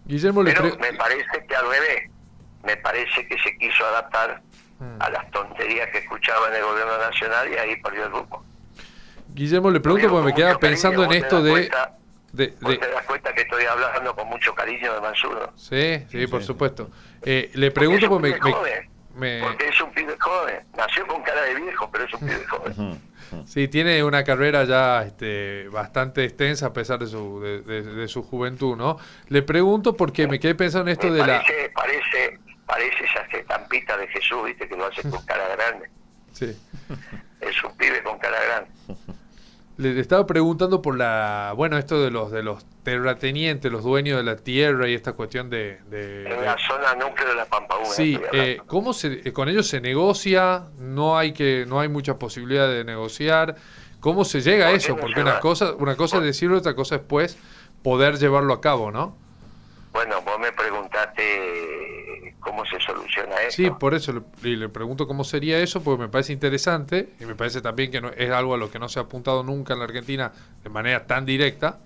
[0.05, 2.11] Guillermo, pero me parece que al revés,
[2.65, 4.41] me parece que se quiso adaptar
[5.01, 8.45] a las tonterías que escuchaba en el gobierno nacional y ahí perdió el grupo.
[9.39, 11.71] Guillermo, le pregunto porque me quedaba pensando en esto de,
[12.33, 15.51] de, ¿Te das cuenta que estoy hablando con mucho cariño de Mansur?
[15.55, 16.91] Sí, sí, por supuesto.
[17.23, 18.37] Eh, le pregunto porque,
[19.15, 20.67] me, porque es un pibe joven.
[20.77, 23.01] Nació con cara de viejo, pero es un pibe joven.
[23.47, 28.77] Sí, tiene una carrera ya este, bastante extensa a pesar de su, de, su juventud,
[28.77, 28.99] ¿no?
[29.29, 31.45] Le pregunto porque me quedé pensando en esto de la...
[31.75, 34.69] Parece, parece esa estampita de Jesús, ¿viste?
[34.69, 35.89] Que lo hace con cara grande.
[36.33, 36.59] Sí.
[37.41, 38.71] Es un pibe con cara grande.
[39.79, 44.25] Le estaba preguntando por la, bueno, esto de los de los terratenientes, los dueños de
[44.25, 45.79] la tierra y esta cuestión de...
[45.93, 49.81] en la zona núcleo de la Pampa Sí, eh, ¿cómo se, eh, con ellos se
[49.81, 50.65] negocia?
[50.81, 53.55] No hay que no hay mucha posibilidad de negociar.
[54.01, 54.97] ¿Cómo se llega a eso?
[54.97, 57.39] Porque una cosa, una cosa es decirlo, otra cosa es pues
[57.85, 59.17] poder llevarlo a cabo, ¿no?
[59.93, 63.57] Bueno, vos me preguntaste cómo se soluciona eso.
[63.57, 67.35] Sí, por eso le, le, pregunto cómo sería eso, porque me parece interesante y me
[67.35, 69.81] parece también que no, es algo a lo que no se ha apuntado nunca en
[69.81, 71.79] la Argentina de manera tan directa.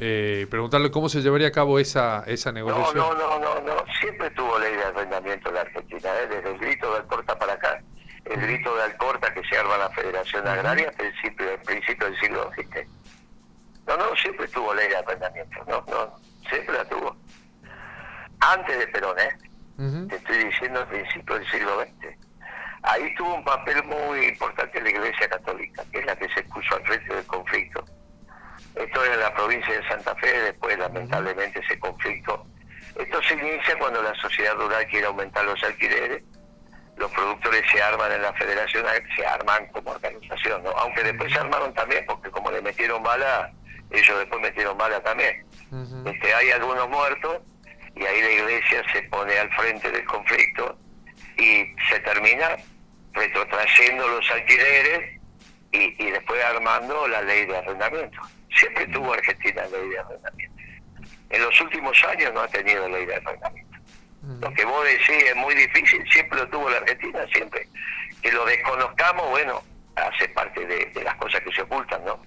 [0.00, 2.96] Eh, preguntarle cómo se llevaría a cabo esa, esa negociación.
[2.96, 6.26] No, no, no, no, siempre tuvo ley de arrendamiento en la Argentina, ¿eh?
[6.28, 7.82] desde el grito de Alcorta para acá.
[8.24, 12.50] El grito de Alcorta que se arma la Federación Agraria, principio, el principio del siglo
[12.52, 12.86] XX.
[13.88, 17.16] No, no, siempre tuvo ley de arrendamiento, no, no, siempre la tuvo
[18.40, 19.36] antes de Perón, ¿eh?
[19.78, 22.16] Te estoy diciendo al principio del siglo XX.
[22.82, 26.74] Ahí tuvo un papel muy importante la Iglesia Católica, que es la que se puso
[26.74, 27.84] al frente del conflicto.
[28.74, 32.44] Esto era la provincia de Santa Fe, después lamentablemente ese conflicto.
[32.96, 36.24] Esto se inicia cuando la sociedad rural quiere aumentar los alquileres,
[36.96, 40.70] los productores se arman en la federación, se arman como organización, ¿no?
[40.70, 43.52] aunque después se armaron también, porque como le metieron bala,
[43.90, 45.46] ellos después metieron bala también.
[46.06, 47.38] este, hay algunos muertos,
[47.98, 50.78] y ahí la iglesia se pone al frente del conflicto
[51.36, 52.56] y se termina
[53.12, 55.20] retrotrayendo los alquileres
[55.72, 58.20] y, y después armando la ley de arrendamiento.
[58.56, 60.62] Siempre tuvo Argentina ley de arrendamiento.
[61.30, 63.78] En los últimos años no ha tenido ley de arrendamiento.
[64.40, 67.66] Lo que vos decís es muy difícil, siempre lo tuvo la Argentina, siempre.
[68.22, 69.62] Que lo desconozcamos, bueno,
[69.96, 72.20] hace parte de, las cosas que se ocultan, ¿no?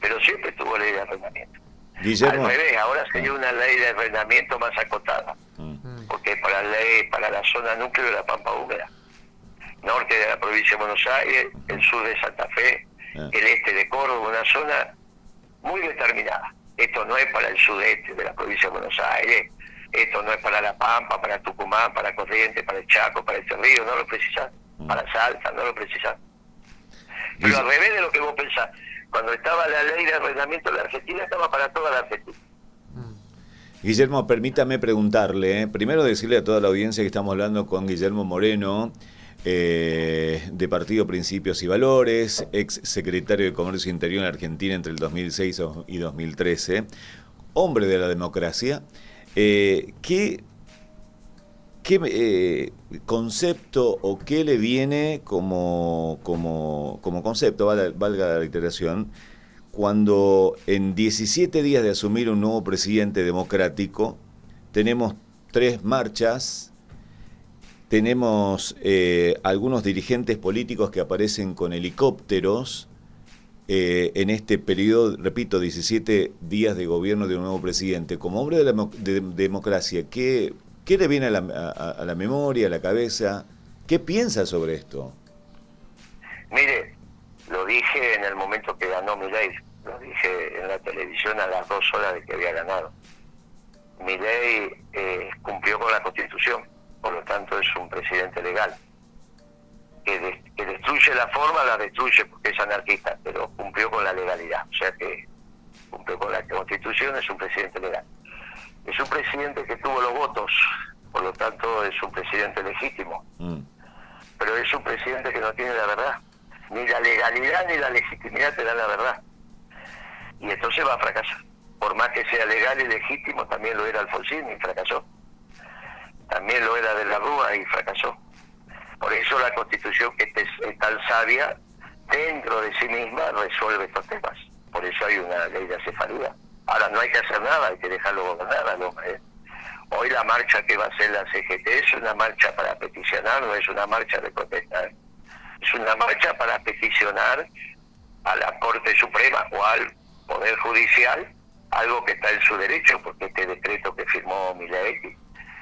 [0.00, 1.60] Pero siempre tuvo ley de arrendamiento.
[1.96, 5.34] Al revés, ahora sería una ley de arrendamiento más acotada.
[5.56, 6.06] Mm.
[6.08, 8.88] Porque para la ley, para la zona núcleo de la Pampa Húmeda,
[9.82, 13.28] norte de la provincia de Buenos Aires, el sur de Santa Fe, ah.
[13.32, 14.94] el este de Córdoba, una zona
[15.62, 16.52] muy determinada.
[16.76, 19.50] Esto no es para el sudeste de la provincia de Buenos Aires,
[19.92, 23.56] esto no es para La Pampa, para Tucumán, para Corrientes, para el Chaco, para este
[23.56, 24.50] río, no lo precisan.
[24.78, 24.88] Mm.
[24.88, 26.16] Para Salta, no lo precisan.
[27.40, 28.70] Pero al revés de lo que vos pensás,
[29.14, 32.36] cuando estaba la ley de arrendamiento la Argentina, estaba para toda la Argentina.
[33.80, 35.68] Guillermo, permítame preguntarle, ¿eh?
[35.68, 38.92] primero decirle a toda la audiencia que estamos hablando con Guillermo Moreno,
[39.44, 44.98] eh, de Partido Principios y Valores, ex secretario de Comercio Interior en Argentina entre el
[44.98, 46.84] 2006 y 2013,
[47.52, 48.82] hombre de la democracia.
[49.36, 50.42] Eh, ¿Qué,
[51.84, 52.72] qué eh,
[53.06, 59.12] concepto o qué le viene como, como, concepto, valga, la reiteración,
[59.70, 64.16] cuando en 17 días de asumir un nuevo presidente democrático
[64.72, 65.14] tenemos
[65.52, 66.72] tres marchas
[67.88, 72.88] tenemos eh, algunos dirigentes políticos que aparecen con helicópteros
[73.68, 78.18] eh, en este periodo, repito, 17 días de gobierno de un nuevo presidente.
[78.18, 78.88] Como hombre de la
[79.36, 83.46] democracia, ¿qué, ¿qué, le viene a la, memoria, a la cabeza?
[83.86, 85.12] ¿Qué piensa sobre esto?
[86.50, 86.94] Mire,
[87.48, 89.50] lo dije en el momento que ganó Milei,
[89.84, 92.92] lo dije en la televisión a las dos horas de que había ganado.
[94.00, 98.74] Milei eh, cumplió con la Constitución por lo tanto es un presidente legal.
[100.06, 100.18] Que,
[100.56, 104.90] destruye la forma, la destruye porque es anarquista, pero cumplió con la legalidad, o sea
[104.92, 105.28] que
[105.90, 108.04] cumplió con la constitución, es un presidente legal.
[108.86, 110.50] Es un presidente que tuvo los votos,
[111.12, 113.60] por lo tanto es un presidente legítimo, mm.
[114.38, 116.18] pero es un presidente que no tiene la verdad,
[116.70, 119.22] ni la legalidad ni la legitimidad te dan la verdad.
[120.40, 121.38] Y entonces va a fracasar.
[121.78, 125.04] Por más que sea legal y legítimo, también lo era Alfonsín y fracasó
[126.28, 128.16] también lo era de la Rúa y fracasó.
[128.98, 131.56] Por eso la constitución que es tan sabia,
[132.10, 134.38] dentro de sí misma resuelve estos temas.
[134.72, 136.34] Por eso hay una ley de acefalía.
[136.66, 139.20] Ahora no hay que hacer nada, hay que dejarlo gobernar al hombre.
[139.90, 143.54] Hoy la marcha que va a hacer la CGT es una marcha para peticionar, no
[143.54, 144.90] es una marcha de protestar.
[145.60, 147.46] Es una marcha para peticionar
[148.24, 149.92] a la Corte Suprema o al
[150.26, 151.34] Poder Judicial
[151.70, 155.16] algo que está en su derecho, porque este decreto que firmó Milei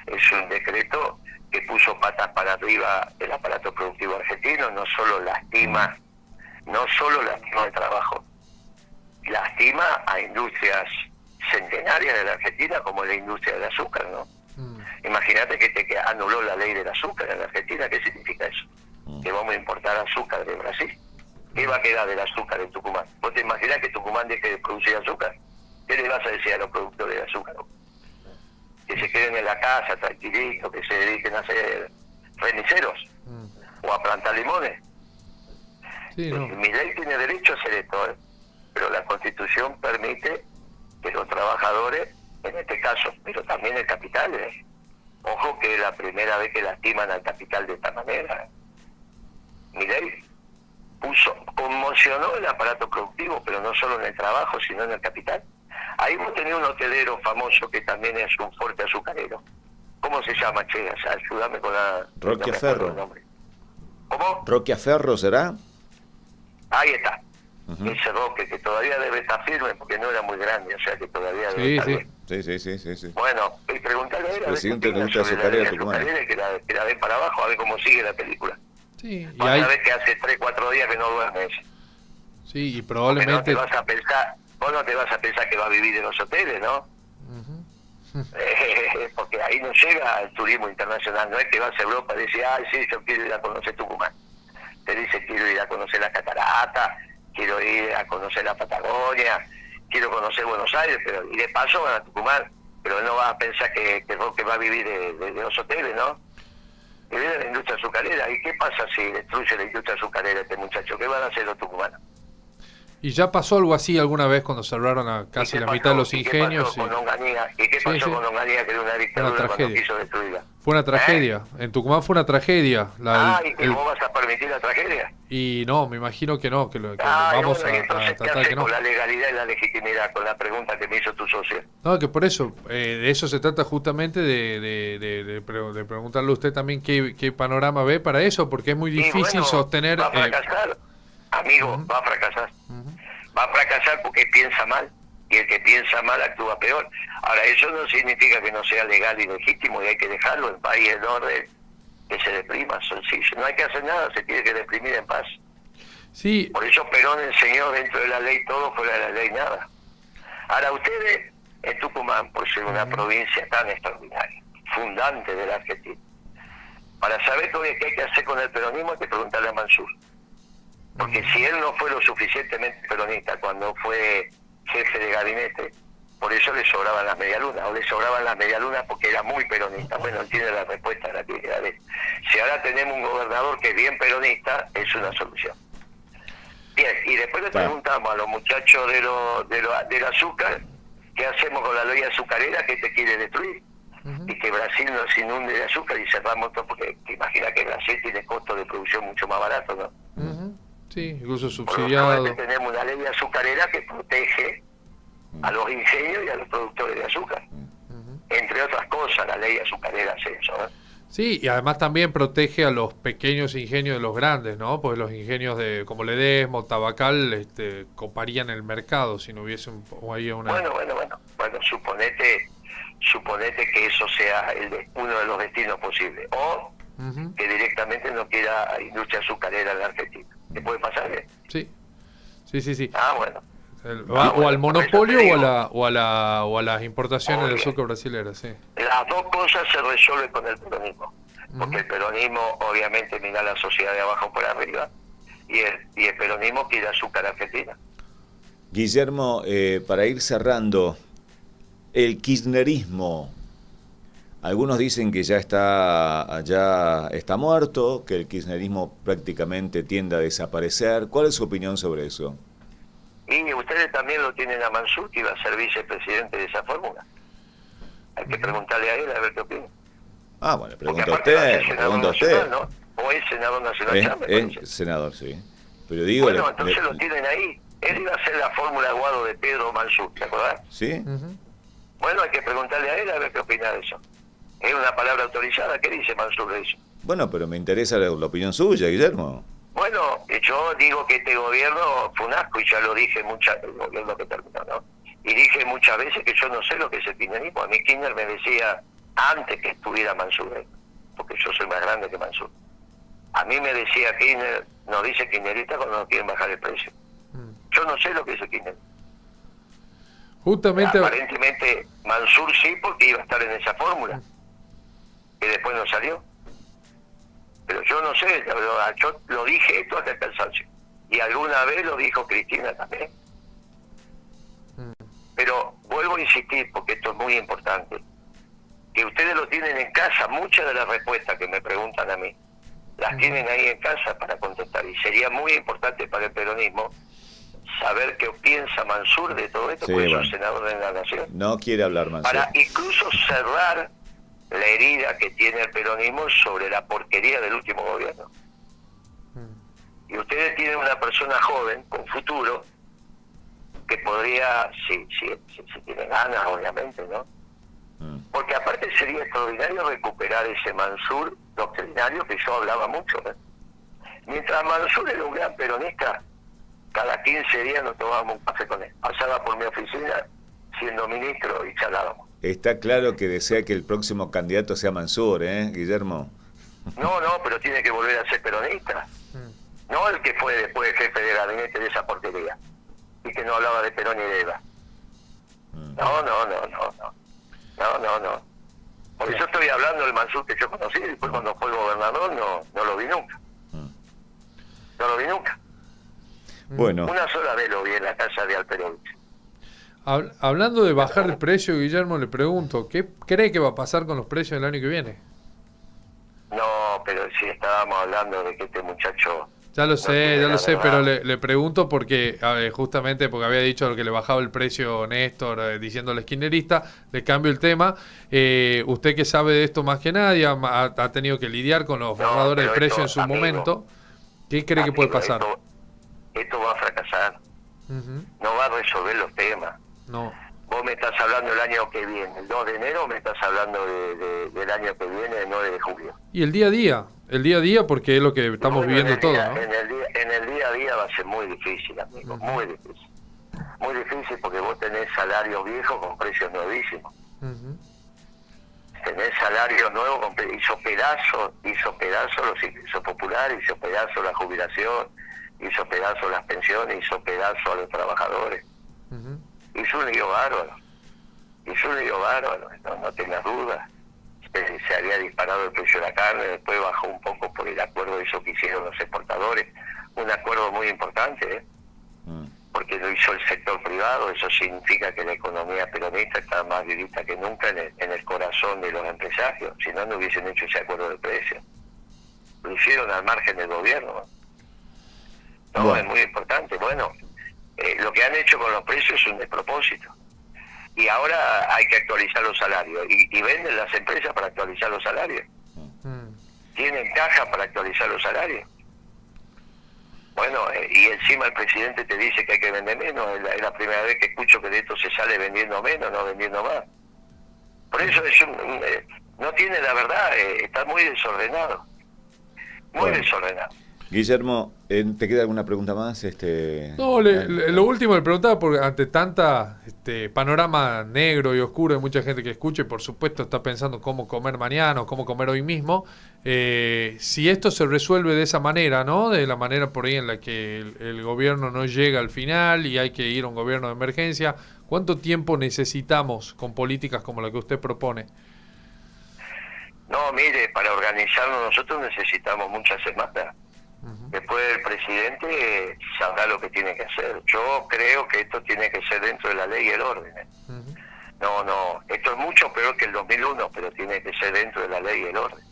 [0.07, 1.19] es un decreto
[1.51, 5.95] que puso patas para arriba el aparato productivo argentino, no solo lastima,
[6.65, 8.23] no solo lastima el trabajo,
[9.25, 10.89] lastima a industrias
[11.51, 14.27] centenarias de la Argentina como la industria del azúcar, ¿no?
[14.57, 14.79] Mm.
[15.05, 18.65] Imagínate que te anuló la ley del azúcar en la Argentina, ¿qué significa eso?
[19.05, 19.21] Mm.
[19.21, 20.97] Que vamos a importar azúcar de Brasil.
[21.53, 23.05] ¿Qué va a quedar del azúcar en Tucumán?
[23.21, 25.35] ¿Vos te imaginás que Tucumán deje de producir azúcar?
[25.87, 27.55] ¿Qué le vas a decir a los productores de azúcar?
[28.87, 31.89] que se queden en la casa tranquilitos, que se dediquen a hacer
[32.35, 33.45] reniceros mm.
[33.83, 34.81] o a plantar limones.
[36.17, 38.15] Mi ley tiene derecho a hacer esto, ¿eh?
[38.73, 40.43] Pero la constitución permite
[41.01, 42.09] que los trabajadores,
[42.43, 44.65] en este caso, pero también el capital, ¿eh?
[45.23, 48.47] ojo que es la primera vez que lastiman al capital de esta manera.
[49.73, 50.23] Mi ley
[51.01, 55.43] puso, conmocionó el aparato productivo, pero no solo en el trabajo, sino en el capital.
[55.97, 59.41] Ahí vos tenés un hotelero famoso que también es un fuerte azucarero.
[59.99, 60.89] ¿Cómo se llama, Che?
[61.09, 62.05] ayúdame con la...
[62.19, 63.09] Roque Ferro.
[64.09, 64.43] ¿Cómo?
[64.45, 65.53] Roque Ferro, ¿será?
[66.69, 67.21] Ahí está.
[67.73, 71.07] Ese Roque, que todavía debe estar firme porque no era muy grande, o sea que
[71.07, 72.41] todavía debe estar sí.
[72.41, 76.59] Sí, sí, sí, sí, Bueno, y preguntarle a él Presidente de la azucarera que la,
[76.65, 78.57] que la ven para abajo a ver cómo sigue la película.
[78.99, 79.61] Sí, y hay...
[79.61, 81.47] vez que hace 3, 4 días que no duerme
[82.45, 83.33] Sí, y probablemente...
[83.33, 85.95] no te vas a pensar, vos no te vas a pensar que va a vivir
[85.97, 86.87] en los hoteles, ¿no?
[88.35, 92.25] Eh, porque ahí no llega el turismo internacional, no es que vas a Europa y
[92.25, 94.13] dices, ay, sí, yo quiero ir a conocer Tucumán.
[94.85, 96.97] Te dice, quiero ir a conocer la catarata,
[97.33, 99.45] quiero ir a conocer la Patagonia,
[99.89, 103.37] quiero conocer Buenos Aires, pero y de paso van a Tucumán, pero no vas a
[103.37, 106.19] pensar que, que va a vivir de, los hoteles, ¿no?
[107.09, 108.29] Vive de la industria azucarera.
[108.29, 110.97] ¿Y qué pasa si destruye la industria azucarera este muchacho?
[110.97, 112.01] ¿Qué van a hacer los tucumanos?
[113.01, 116.13] Y ya pasó algo así alguna vez cuando cerraron a casi la mitad de los
[116.13, 116.71] ingenios.
[116.71, 117.49] ¿Y qué pasó con Onganía?
[117.57, 120.43] ¿Y qué pasó con Onganía que era una dictadura una cuando quiso destruirla?
[120.63, 121.43] Fue una tragedia.
[121.57, 121.65] ¿Eh?
[121.65, 122.87] En Tucumán fue una tragedia.
[122.99, 125.11] La, ah, ¿y que vos vas a permitir la tragedia?
[125.29, 128.55] Y no, me imagino que no, que, lo, que ah, vamos a, a, tratar que
[128.55, 128.61] no.
[128.61, 131.61] con la legalidad y la legitimidad, con la pregunta que me hizo tu socio?
[131.83, 136.29] No, que por eso, eh, de eso se trata justamente de, de, de, de, preguntarle
[136.29, 139.99] a usted también qué, qué, panorama ve para eso, porque es muy difícil sostener...
[139.99, 140.77] Va a eh, fracasar,
[141.31, 142.49] amigo, va a fracasar
[143.37, 144.89] va a fracasar porque piensa mal
[145.29, 146.87] y el que piensa mal actúa peor.
[147.23, 150.59] Ahora, eso no significa que no sea legal y legítimo y hay que dejarlo en
[150.59, 151.47] paz y en orden,
[152.09, 153.37] que se deprima, sencillo.
[153.37, 155.25] No hay que hacer nada, se tiene que deprimir en paz.
[156.11, 156.49] Sí.
[156.53, 159.69] Por eso Perón enseñó dentro de la ley todo, fuera de la ley nada.
[160.49, 161.31] Ahora, ustedes
[161.63, 164.43] en Tucumán, por ser una provincia tan extraordinaria,
[164.75, 165.99] fundante de la Argentina,
[166.99, 169.89] para saber qué hay que hacer con el peronismo hay que preguntarle a Mansur.
[170.97, 174.29] Porque si él no fue lo suficientemente peronista cuando fue
[174.65, 175.71] jefe de gabinete,
[176.23, 179.97] por eso le sobraban las medialunas, o le sobraban las medialunas porque era muy peronista.
[179.97, 181.77] Bueno, él tiene la respuesta a la de
[182.31, 185.57] Si ahora tenemos un gobernador que es bien peronista, es una solución.
[186.75, 190.61] Bien, y después le preguntamos a los muchachos de lo, de lo, del azúcar,
[191.13, 193.61] ¿qué hacemos con la ley azucarera que te quiere destruir?
[194.25, 197.99] Y que Brasil nos inunde de azúcar y cerramos todo, porque te imaginas que Brasil
[198.01, 200.57] tiene costos de producción mucho más baratos, ¿no?
[200.87, 202.33] Sí, incluso subsidiado.
[202.35, 204.63] tenemos una ley azucarera que protege
[205.41, 207.43] a los ingenios y a los productores de azúcar.
[208.29, 210.53] Entre otras cosas, la ley azucarera hace eso.
[211.09, 214.81] Sí, y además también protege a los pequeños ingenios de los grandes, ¿no?
[214.81, 219.83] Porque los ingenios de como Ledesmo, Tabacal, este, coparían el mercado si no hubiese un,
[220.11, 220.51] ahí una...
[220.51, 221.19] Bueno, bueno, bueno.
[221.37, 222.49] Bueno, suponete,
[222.99, 226.27] suponete que eso sea el uno de los destinos posibles.
[226.31, 226.73] O
[227.37, 230.29] que directamente no quiera industria azucarera en la Argentina.
[230.51, 231.11] ¿Qué puede pasar?
[231.11, 231.27] Eh?
[231.47, 231.69] Sí,
[232.45, 232.73] sí, sí.
[232.73, 232.89] sí.
[232.93, 233.39] Ah, bueno.
[234.09, 237.85] O al monopolio o a, la, o, a la, o a las importaciones del azúcar
[237.85, 238.49] brasilera, sí.
[238.77, 241.13] Las dos cosas se resuelven con el peronismo.
[241.57, 244.89] Porque el peronismo obviamente mira a la sociedad de abajo por arriba
[245.47, 247.77] y el, y el peronismo quiere azúcar argentina.
[248.71, 250.97] Guillermo, eh, para ir cerrando,
[251.93, 253.31] el kirchnerismo
[254.43, 261.07] algunos dicen que ya está, ya está muerto, que el kirchnerismo prácticamente tiende a desaparecer.
[261.07, 262.35] ¿Cuál es su opinión sobre eso?
[263.27, 267.05] Y ustedes también lo tienen a Mansur, que iba a ser vicepresidente de esa fórmula.
[268.15, 269.65] Hay que preguntarle a él a ver qué opina.
[270.41, 271.61] Ah, bueno, pregunta usted.
[271.75, 272.49] Pregunta usted.
[272.49, 272.67] ¿no?
[272.95, 274.19] O es senador nacional.
[274.27, 275.41] Es, senador, sí.
[275.87, 277.59] Pero digo, bueno, entonces lo tienen ahí.
[277.81, 280.61] Él iba a ser la fórmula Aguado de Pedro Mansur, ¿te acordás?
[280.69, 281.03] Sí.
[281.99, 283.99] Bueno, hay que preguntarle a él a ver qué opina de eso.
[284.59, 285.79] Es una palabra autorizada.
[285.79, 286.77] ¿Qué dice Mansur de eso?
[287.03, 289.43] Bueno, pero me interesa la, opinión suya, Guillermo.
[289.73, 293.71] Bueno, yo digo que este gobierno fue un asco y ya lo dije muchas el
[293.73, 294.83] gobierno que terminó, ¿no?
[295.23, 297.61] Y dije muchas veces que yo no sé lo que es el kirchnerismo.
[297.61, 298.83] A mí Kirchner me decía
[299.15, 300.67] antes que estuviera Mansur, ¿eh?
[301.15, 302.49] porque yo soy más grande que Mansur.
[303.33, 306.91] A mí me decía Kirchner, nos dice kirchnerista cuando no quieren bajar el precio.
[307.31, 307.51] Mm.
[307.71, 308.75] Yo no sé lo que es el Kirchner.
[310.43, 310.97] Justamente...
[310.99, 314.21] Aparentemente Mansur sí, porque iba a estar en esa fórmula
[315.39, 316.21] que después no salió.
[317.67, 318.43] Pero yo no sé,
[318.97, 320.67] yo lo dije esto hasta el cansancio.
[321.09, 323.09] Y alguna vez lo dijo Cristina también.
[324.77, 324.91] Mm.
[325.35, 328.03] Pero vuelvo a insistir, porque esto es muy importante,
[328.93, 332.35] que ustedes lo tienen en casa, muchas de las respuestas que me preguntan a mí,
[332.97, 334.85] las tienen ahí en casa para contestar.
[334.85, 336.89] Y sería muy importante para el peronismo
[337.79, 341.25] saber qué piensa Mansur de todo esto, porque es un senador de la Nación.
[341.31, 342.31] No quiere hablar Mansur.
[342.31, 343.89] Para incluso cerrar
[344.53, 348.29] la herida que tiene el peronismo sobre la porquería del último gobierno.
[349.33, 350.13] Mm.
[350.13, 352.63] Y ustedes tienen una persona joven, con futuro,
[353.87, 357.25] que podría, si, si, si, tiene ganas, obviamente, ¿no?
[357.99, 358.19] Mm.
[358.31, 363.17] Porque aparte sería extraordinario recuperar ese Mansur doctrinario que yo hablaba mucho.
[363.27, 363.33] ¿eh?
[364.27, 366.21] Mientras Mansur era un gran peronista,
[366.91, 368.93] cada 15 días nos tomábamos un café con él.
[369.01, 370.27] Pasaba por mi oficina
[370.77, 372.32] siendo ministro y charlábamos.
[372.43, 376.29] Está claro que desea que el próximo candidato sea Mansur, ¿eh, Guillermo?
[376.97, 379.07] No, no, pero tiene que volver a ser peronista.
[379.89, 382.57] No el que fue después jefe de gabinete de esa porquería
[383.23, 384.61] y que no hablaba de Perón y de Eva.
[385.71, 385.95] Mm.
[385.95, 387.13] No, no, no, no, no.
[387.77, 388.41] No, no, no.
[389.17, 392.65] Por eso estoy hablando del Mansur que yo conocí, y después cuando fue gobernador no,
[392.75, 393.39] no lo vi nunca.
[393.71, 393.87] Mm.
[394.99, 395.57] No lo vi nunca.
[396.67, 397.05] Bueno.
[397.05, 399.22] Una sola vez lo vi en la casa de Alperovich
[400.05, 404.17] hablando de bajar el precio, Guillermo, le pregunto, ¿qué cree que va a pasar con
[404.17, 405.17] los precios del año que viene?
[406.51, 410.77] No, pero si estábamos hablando de que este muchacho Ya lo sé, ya lo sé,
[410.77, 412.37] pero le, pregunto porque,
[412.73, 417.51] justamente porque había dicho que le bajaba el precio Néstor, eh, diciéndole esquinerista, le cambio
[417.51, 417.95] el tema.
[418.29, 422.17] Eh, usted que sabe de esto más que nadie, ha, tenido que lidiar con los
[422.17, 423.85] formadores de precio en su momento.
[424.49, 425.41] ¿Qué cree que puede pasar?
[426.35, 427.39] Esto, va a fracasar.
[427.89, 429.82] No va a resolver los temas.
[430.13, 430.31] No.
[430.67, 433.85] Vos me estás hablando el año que viene, el 2 de enero, me estás hablando
[433.85, 436.13] del año que viene, el 9 de julio.
[436.31, 437.05] ¿Y el día a día?
[437.29, 439.37] el día a día porque es lo que estamos viviendo todos.
[439.37, 442.67] En, el día, en el día a día va a ser muy difícil, amigo, muy
[442.67, 443.09] difícil.
[443.79, 447.11] Muy difícil porque vos tenés salarios viejos con precios nuevísimos.
[449.03, 455.07] Tenés salarios nuevos, con, hizo pedazos, hizo pedazos los ingresos populares, hizo pedazos la jubilación,
[455.59, 458.63] hizo pedazos las pensiones, hizo pedazos a los trabajadores.
[459.75, 460.75] Hizo un lío bárbaro.
[461.65, 463.89] Hizo un lío bárbaro, no, no tengas dudas
[464.87, 468.19] se había disparado el precio de la carne, después bajó un poco por el acuerdo
[468.19, 469.65] eso que hicieron los exportadores,
[470.15, 471.65] un acuerdo muy importante, ¿eh?
[472.25, 472.45] mm.
[472.71, 477.23] porque lo hizo el sector privado, eso significa que la economía peronista está más vivista
[477.23, 481.09] que nunca en el, corazón de los empresarios, si no, no hubiesen hecho ese acuerdo
[481.09, 481.63] de precios.
[482.61, 484.25] Lo hicieron al margen del gobierno.
[485.73, 486.77] No, es muy importante.
[486.77, 487.11] Bueno,
[487.77, 490.13] eh, lo que han hecho con los precios es un despropósito
[490.95, 493.05] y ahora hay que actualizar los salarios.
[493.09, 495.43] Y, venden las empresas para actualizar los salarios.
[496.03, 496.29] Mm.
[496.75, 498.67] Tienen caja para actualizar los salarios.
[500.35, 503.27] Bueno, eh, y encima el presidente te dice que hay que vender menos.
[503.37, 506.63] Es la, primera vez que escucho que de esto se sale vendiendo menos, no vendiendo
[506.63, 506.83] más.
[507.91, 509.05] Por eso es eh,
[509.39, 511.85] no tiene la verdad, eh, está muy desordenado.
[512.93, 513.69] Muy desordenado.
[514.13, 516.23] Guillermo, ¿te queda alguna pregunta más?
[516.23, 521.99] Este, no, lo último le preguntaba, porque ante tanta este, panorama negro y oscuro, hay
[521.99, 525.49] mucha gente que escucha y por supuesto está pensando cómo comer mañana o cómo comer
[525.49, 526.05] hoy mismo.
[526.45, 529.31] Eh, si esto se resuelve de esa manera, ¿no?
[529.31, 532.85] De la manera por ahí en la que el, el, gobierno no llega al final
[532.85, 534.55] y hay que ir a un gobierno de emergencia,
[534.85, 538.27] ¿cuánto tiempo necesitamos con políticas como la que usted propone?
[540.07, 543.55] No, mire, para organizarnos nosotros necesitamos muchas semanas
[544.33, 547.39] Después el presidente sabrá lo que tiene que hacer.
[547.45, 550.35] Yo creo que esto tiene que ser dentro de la ley y el orden.
[550.35, 550.47] ¿eh?
[551.39, 554.87] No, no, esto es mucho peor que el 2001, pero tiene que ser dentro de
[554.87, 555.63] la ley y el orden.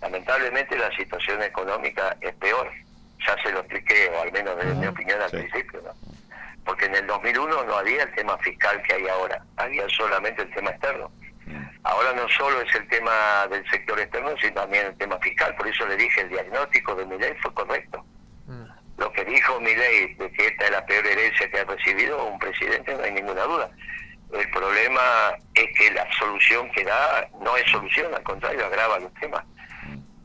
[0.00, 2.70] Lamentablemente la situación económica es peor.
[3.26, 5.92] Ya se lo expliqué, o al menos desde mi opinión al principio, ¿no?
[6.64, 10.50] Porque en el 2001 no había el tema fiscal que hay ahora, había solamente el
[10.54, 11.10] tema externo.
[11.82, 15.54] Ahora no solo es el tema del sector externo, sino también el tema fiscal.
[15.56, 18.04] Por eso le dije, el diagnóstico de mi ley fue correcto.
[18.46, 18.64] Mm.
[18.98, 22.24] Lo que dijo mi ley de que esta es la peor herencia que ha recibido
[22.24, 23.70] un presidente, no hay ninguna duda.
[24.32, 29.14] El problema es que la solución que da no es solución, al contrario, agrava los
[29.14, 29.44] temas.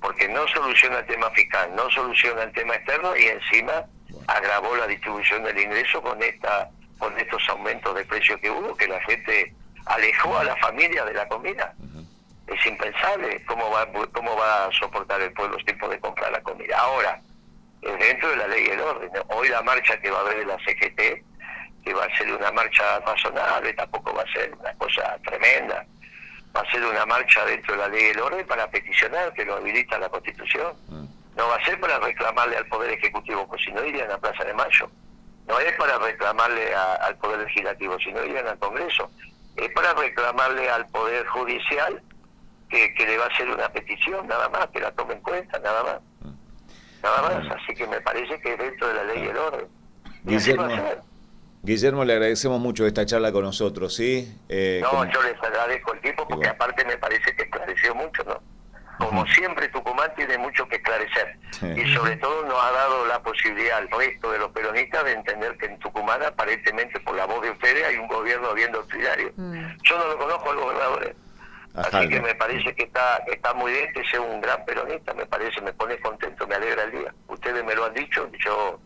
[0.01, 3.85] Porque no soluciona el tema fiscal, no soluciona el tema externo y encima
[4.27, 8.87] agravó la distribución del ingreso con esta con estos aumentos de precios que hubo, que
[8.87, 9.55] la gente
[9.85, 11.73] alejó a la familia de la comida.
[12.47, 16.41] Es impensable cómo va, cómo va a soportar el pueblo este tipo de comprar la
[16.41, 16.77] comida.
[16.77, 17.21] Ahora,
[17.81, 19.09] dentro de la ley y el orden.
[19.29, 22.51] Hoy la marcha que va a haber de la CGT, que va a ser una
[22.51, 25.85] marcha razonable, tampoco va a ser una cosa tremenda,
[26.55, 29.45] va a ser una marcha dentro de la ley y el orden para peticionar que
[29.45, 30.73] lo habilita la Constitución.
[31.35, 34.17] No va a ser para reclamarle al Poder Ejecutivo, pues si no irían a la
[34.19, 34.91] Plaza de Mayo.
[35.47, 39.09] No es para reclamarle al Poder Legislativo, sino irían al Congreso
[39.55, 42.01] es para reclamarle al Poder Judicial
[42.69, 45.83] que, le va a hacer una petición, nada más, que la tome en cuenta, nada
[45.83, 46.01] más.
[47.03, 49.67] Nada más, así que me parece que es dentro de la ley y el orden.
[50.23, 50.67] Guillermo,
[51.63, 54.39] Guillermo, le agradecemos mucho esta charla con nosotros, ¿sí?
[54.49, 58.41] Eh, no, yo les agradezco el tiempo porque aparte me parece que esclareció mucho, ¿no?
[58.97, 61.37] Como siempre, Tucumán tiene mucho que esclarecer.
[61.75, 65.57] Y sobre todo nos ha dado la posibilidad al resto de los peronistas de entender
[65.57, 69.31] que en Tucumán, aparentemente por la voz de ustedes, hay un gobierno bien doctrinario.
[69.35, 69.65] Mm.
[69.83, 71.05] Yo no lo conozco al gobernador.
[71.05, 71.15] ¿eh?
[71.75, 75.25] Así que me parece que está, está muy bien que sea un gran peronista, me
[75.25, 77.13] parece, me pone contento, me alegra el día.
[77.27, 78.79] Ustedes me lo han dicho y yo,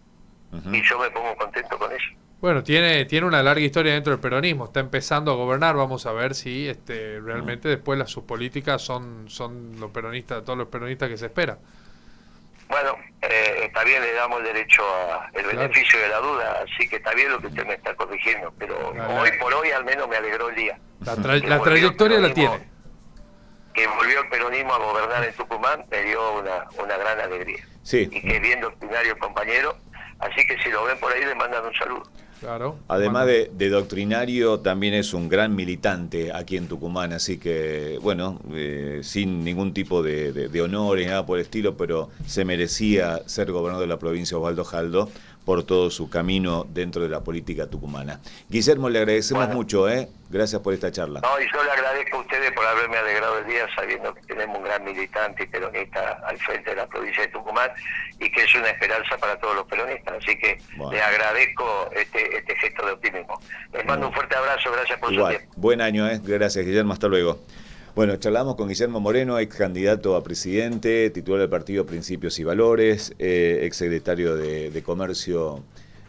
[0.71, 2.05] y yo me pongo contento con eso.
[2.45, 6.11] Bueno, tiene, tiene una larga historia dentro del peronismo, está empezando a gobernar, vamos a
[6.11, 11.09] ver si este, realmente después las, sus políticas son, son los peronistas, todos los peronistas
[11.09, 11.57] que se espera.
[12.69, 16.87] Bueno, eh, está bien, le damos el derecho a el beneficio de la duda, así
[16.87, 20.07] que está bien lo que usted me está corrigiendo, pero hoy por hoy al menos
[20.07, 20.77] me alegró el día.
[21.03, 21.15] La,
[21.63, 22.59] trayectoria la tiene.
[23.73, 27.65] Que volvió el peronismo a gobernar en Tucumán me dio una, una gran alegría.
[27.81, 28.07] Sí.
[28.11, 29.75] Y que bien doctrinario compañero,
[30.19, 32.03] así que si lo ven por ahí le mandan un saludo.
[32.39, 32.77] Claro.
[32.87, 38.99] Además de, doctrinario, también es un gran militante aquí en Tucumán, así que, bueno, eh,
[39.03, 43.51] sin ningún tipo de, de, de honores, nada por el estilo, pero se merecía ser
[43.51, 45.09] gobernador de la provincia Osvaldo Jaldo
[45.45, 48.19] por todo su camino dentro de la política tucumana.
[48.49, 50.09] Guillermo, le agradecemos mucho, ¿eh?
[50.29, 51.21] Gracias por esta charla.
[51.21, 54.57] No, y yo le agradezco a ustedes por haberme alegrado el día sabiendo que tenemos
[54.57, 57.69] un gran militante y peronista al frente de la provincia de Tucumán
[58.19, 60.15] y que es una esperanza para todos los peronistas.
[60.17, 60.59] Así que
[60.91, 63.39] le agradezco este, este gesto de optimismo.
[63.71, 65.53] Les mando un fuerte abrazo, gracias por su tiempo.
[65.57, 66.19] Buen año, ¿eh?
[66.23, 67.39] Gracias, Guillermo, hasta luego.
[67.95, 73.15] Bueno, charlamos con Guillermo Moreno, ex candidato a presidente, titular del partido Principios y Valores,
[73.19, 75.63] eh, ex secretario de, Comercio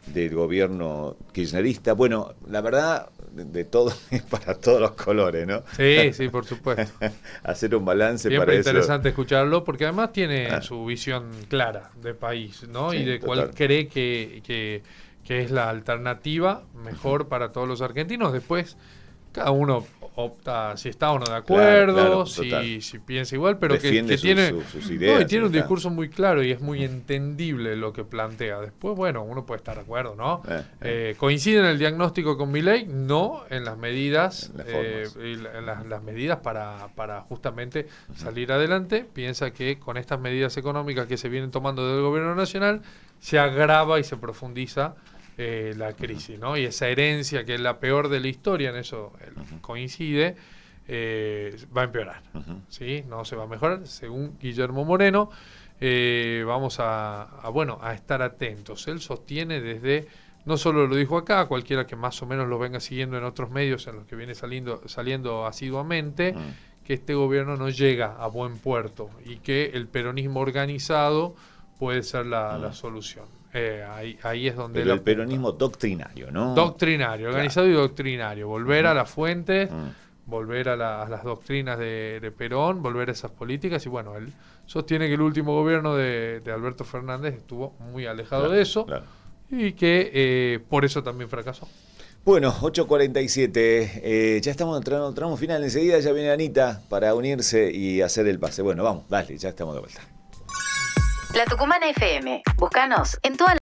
[0.07, 1.93] del gobierno kirchnerista.
[1.93, 5.63] Bueno, la verdad, de, todo es para todos los colores, ¿no?
[5.77, 6.93] Sí, sí, por supuesto.
[7.45, 10.63] Hacer un balance Siempre para interesante escucharlo, porque además tiene ah.
[10.63, 12.95] su visión clara de país, ¿no?
[12.95, 14.83] y de cuál cree que, que,
[15.23, 18.33] que es la alternativa mejor para todos los argentinos.
[18.33, 18.77] Después,
[19.31, 19.85] cada uno
[20.17, 24.17] opta si está o no de acuerdo, si, si, piensa igual, pero que, tiene,
[25.27, 28.61] tiene un discurso muy claro y es muy entendible lo que plantea.
[28.61, 30.43] Después, bueno, uno puede estar de acuerdo, ¿no?
[30.49, 30.63] Eh, eh.
[30.81, 32.87] Eh, ¿Coincide en el diagnóstico con mi ley?
[32.87, 37.87] No, en las medidas, en las, medidas para, para justamente
[38.17, 39.07] salir adelante.
[39.13, 42.81] Piensa que con estas medidas económicas que se vienen tomando del gobierno nacional,
[43.21, 44.95] se agrava y se profundiza
[45.39, 46.57] eh, la crisis, ¿no?
[46.57, 49.13] Y esa herencia que es la peor de la historia, en eso
[49.61, 50.35] coincide,
[50.89, 52.23] eh, va a empeorar,
[52.69, 53.05] ¿sí?
[53.07, 55.31] No se va a mejorar, según Guillermo Moreno.
[55.79, 58.89] Eh, vamos a, bueno, a estar atentos.
[58.89, 60.09] Él sostiene desde,
[60.47, 63.51] no solo lo dijo acá, cualquiera que más o menos lo venga siguiendo en otros
[63.51, 66.35] medios en los que viene saliendo, saliendo asiduamente,
[66.83, 71.35] que este gobierno no llega a buen puerto y que el peronismo organizado
[71.79, 73.36] puede ser la solución.
[73.59, 73.83] Eh,
[74.23, 74.83] ahí, es donde...
[74.83, 76.55] el peronismo doctrinario, ¿no?
[76.55, 78.49] Doctrinario, organizado y doctrinario.
[78.49, 79.71] Volver a las fuentes,
[80.27, 83.87] volver a, las doctrinas de, Perón, volver a esas políticas.
[83.87, 84.31] Y bueno, él
[84.67, 88.87] sostiene que el último gobierno de, Alberto Fernández estuvo muy alejado de eso
[89.51, 91.67] y que eh, por eso también fracasó.
[92.27, 98.03] Bueno, 8.47, eh, ya estamos entrando, tramo final, enseguida ya viene Anita para unirse y
[98.03, 98.61] hacer el pase.
[98.61, 100.03] Bueno, vamos, dale, ya estamos de vuelta.
[101.37, 102.45] La Tucumana FM.
[102.57, 103.53] Búscanos en toda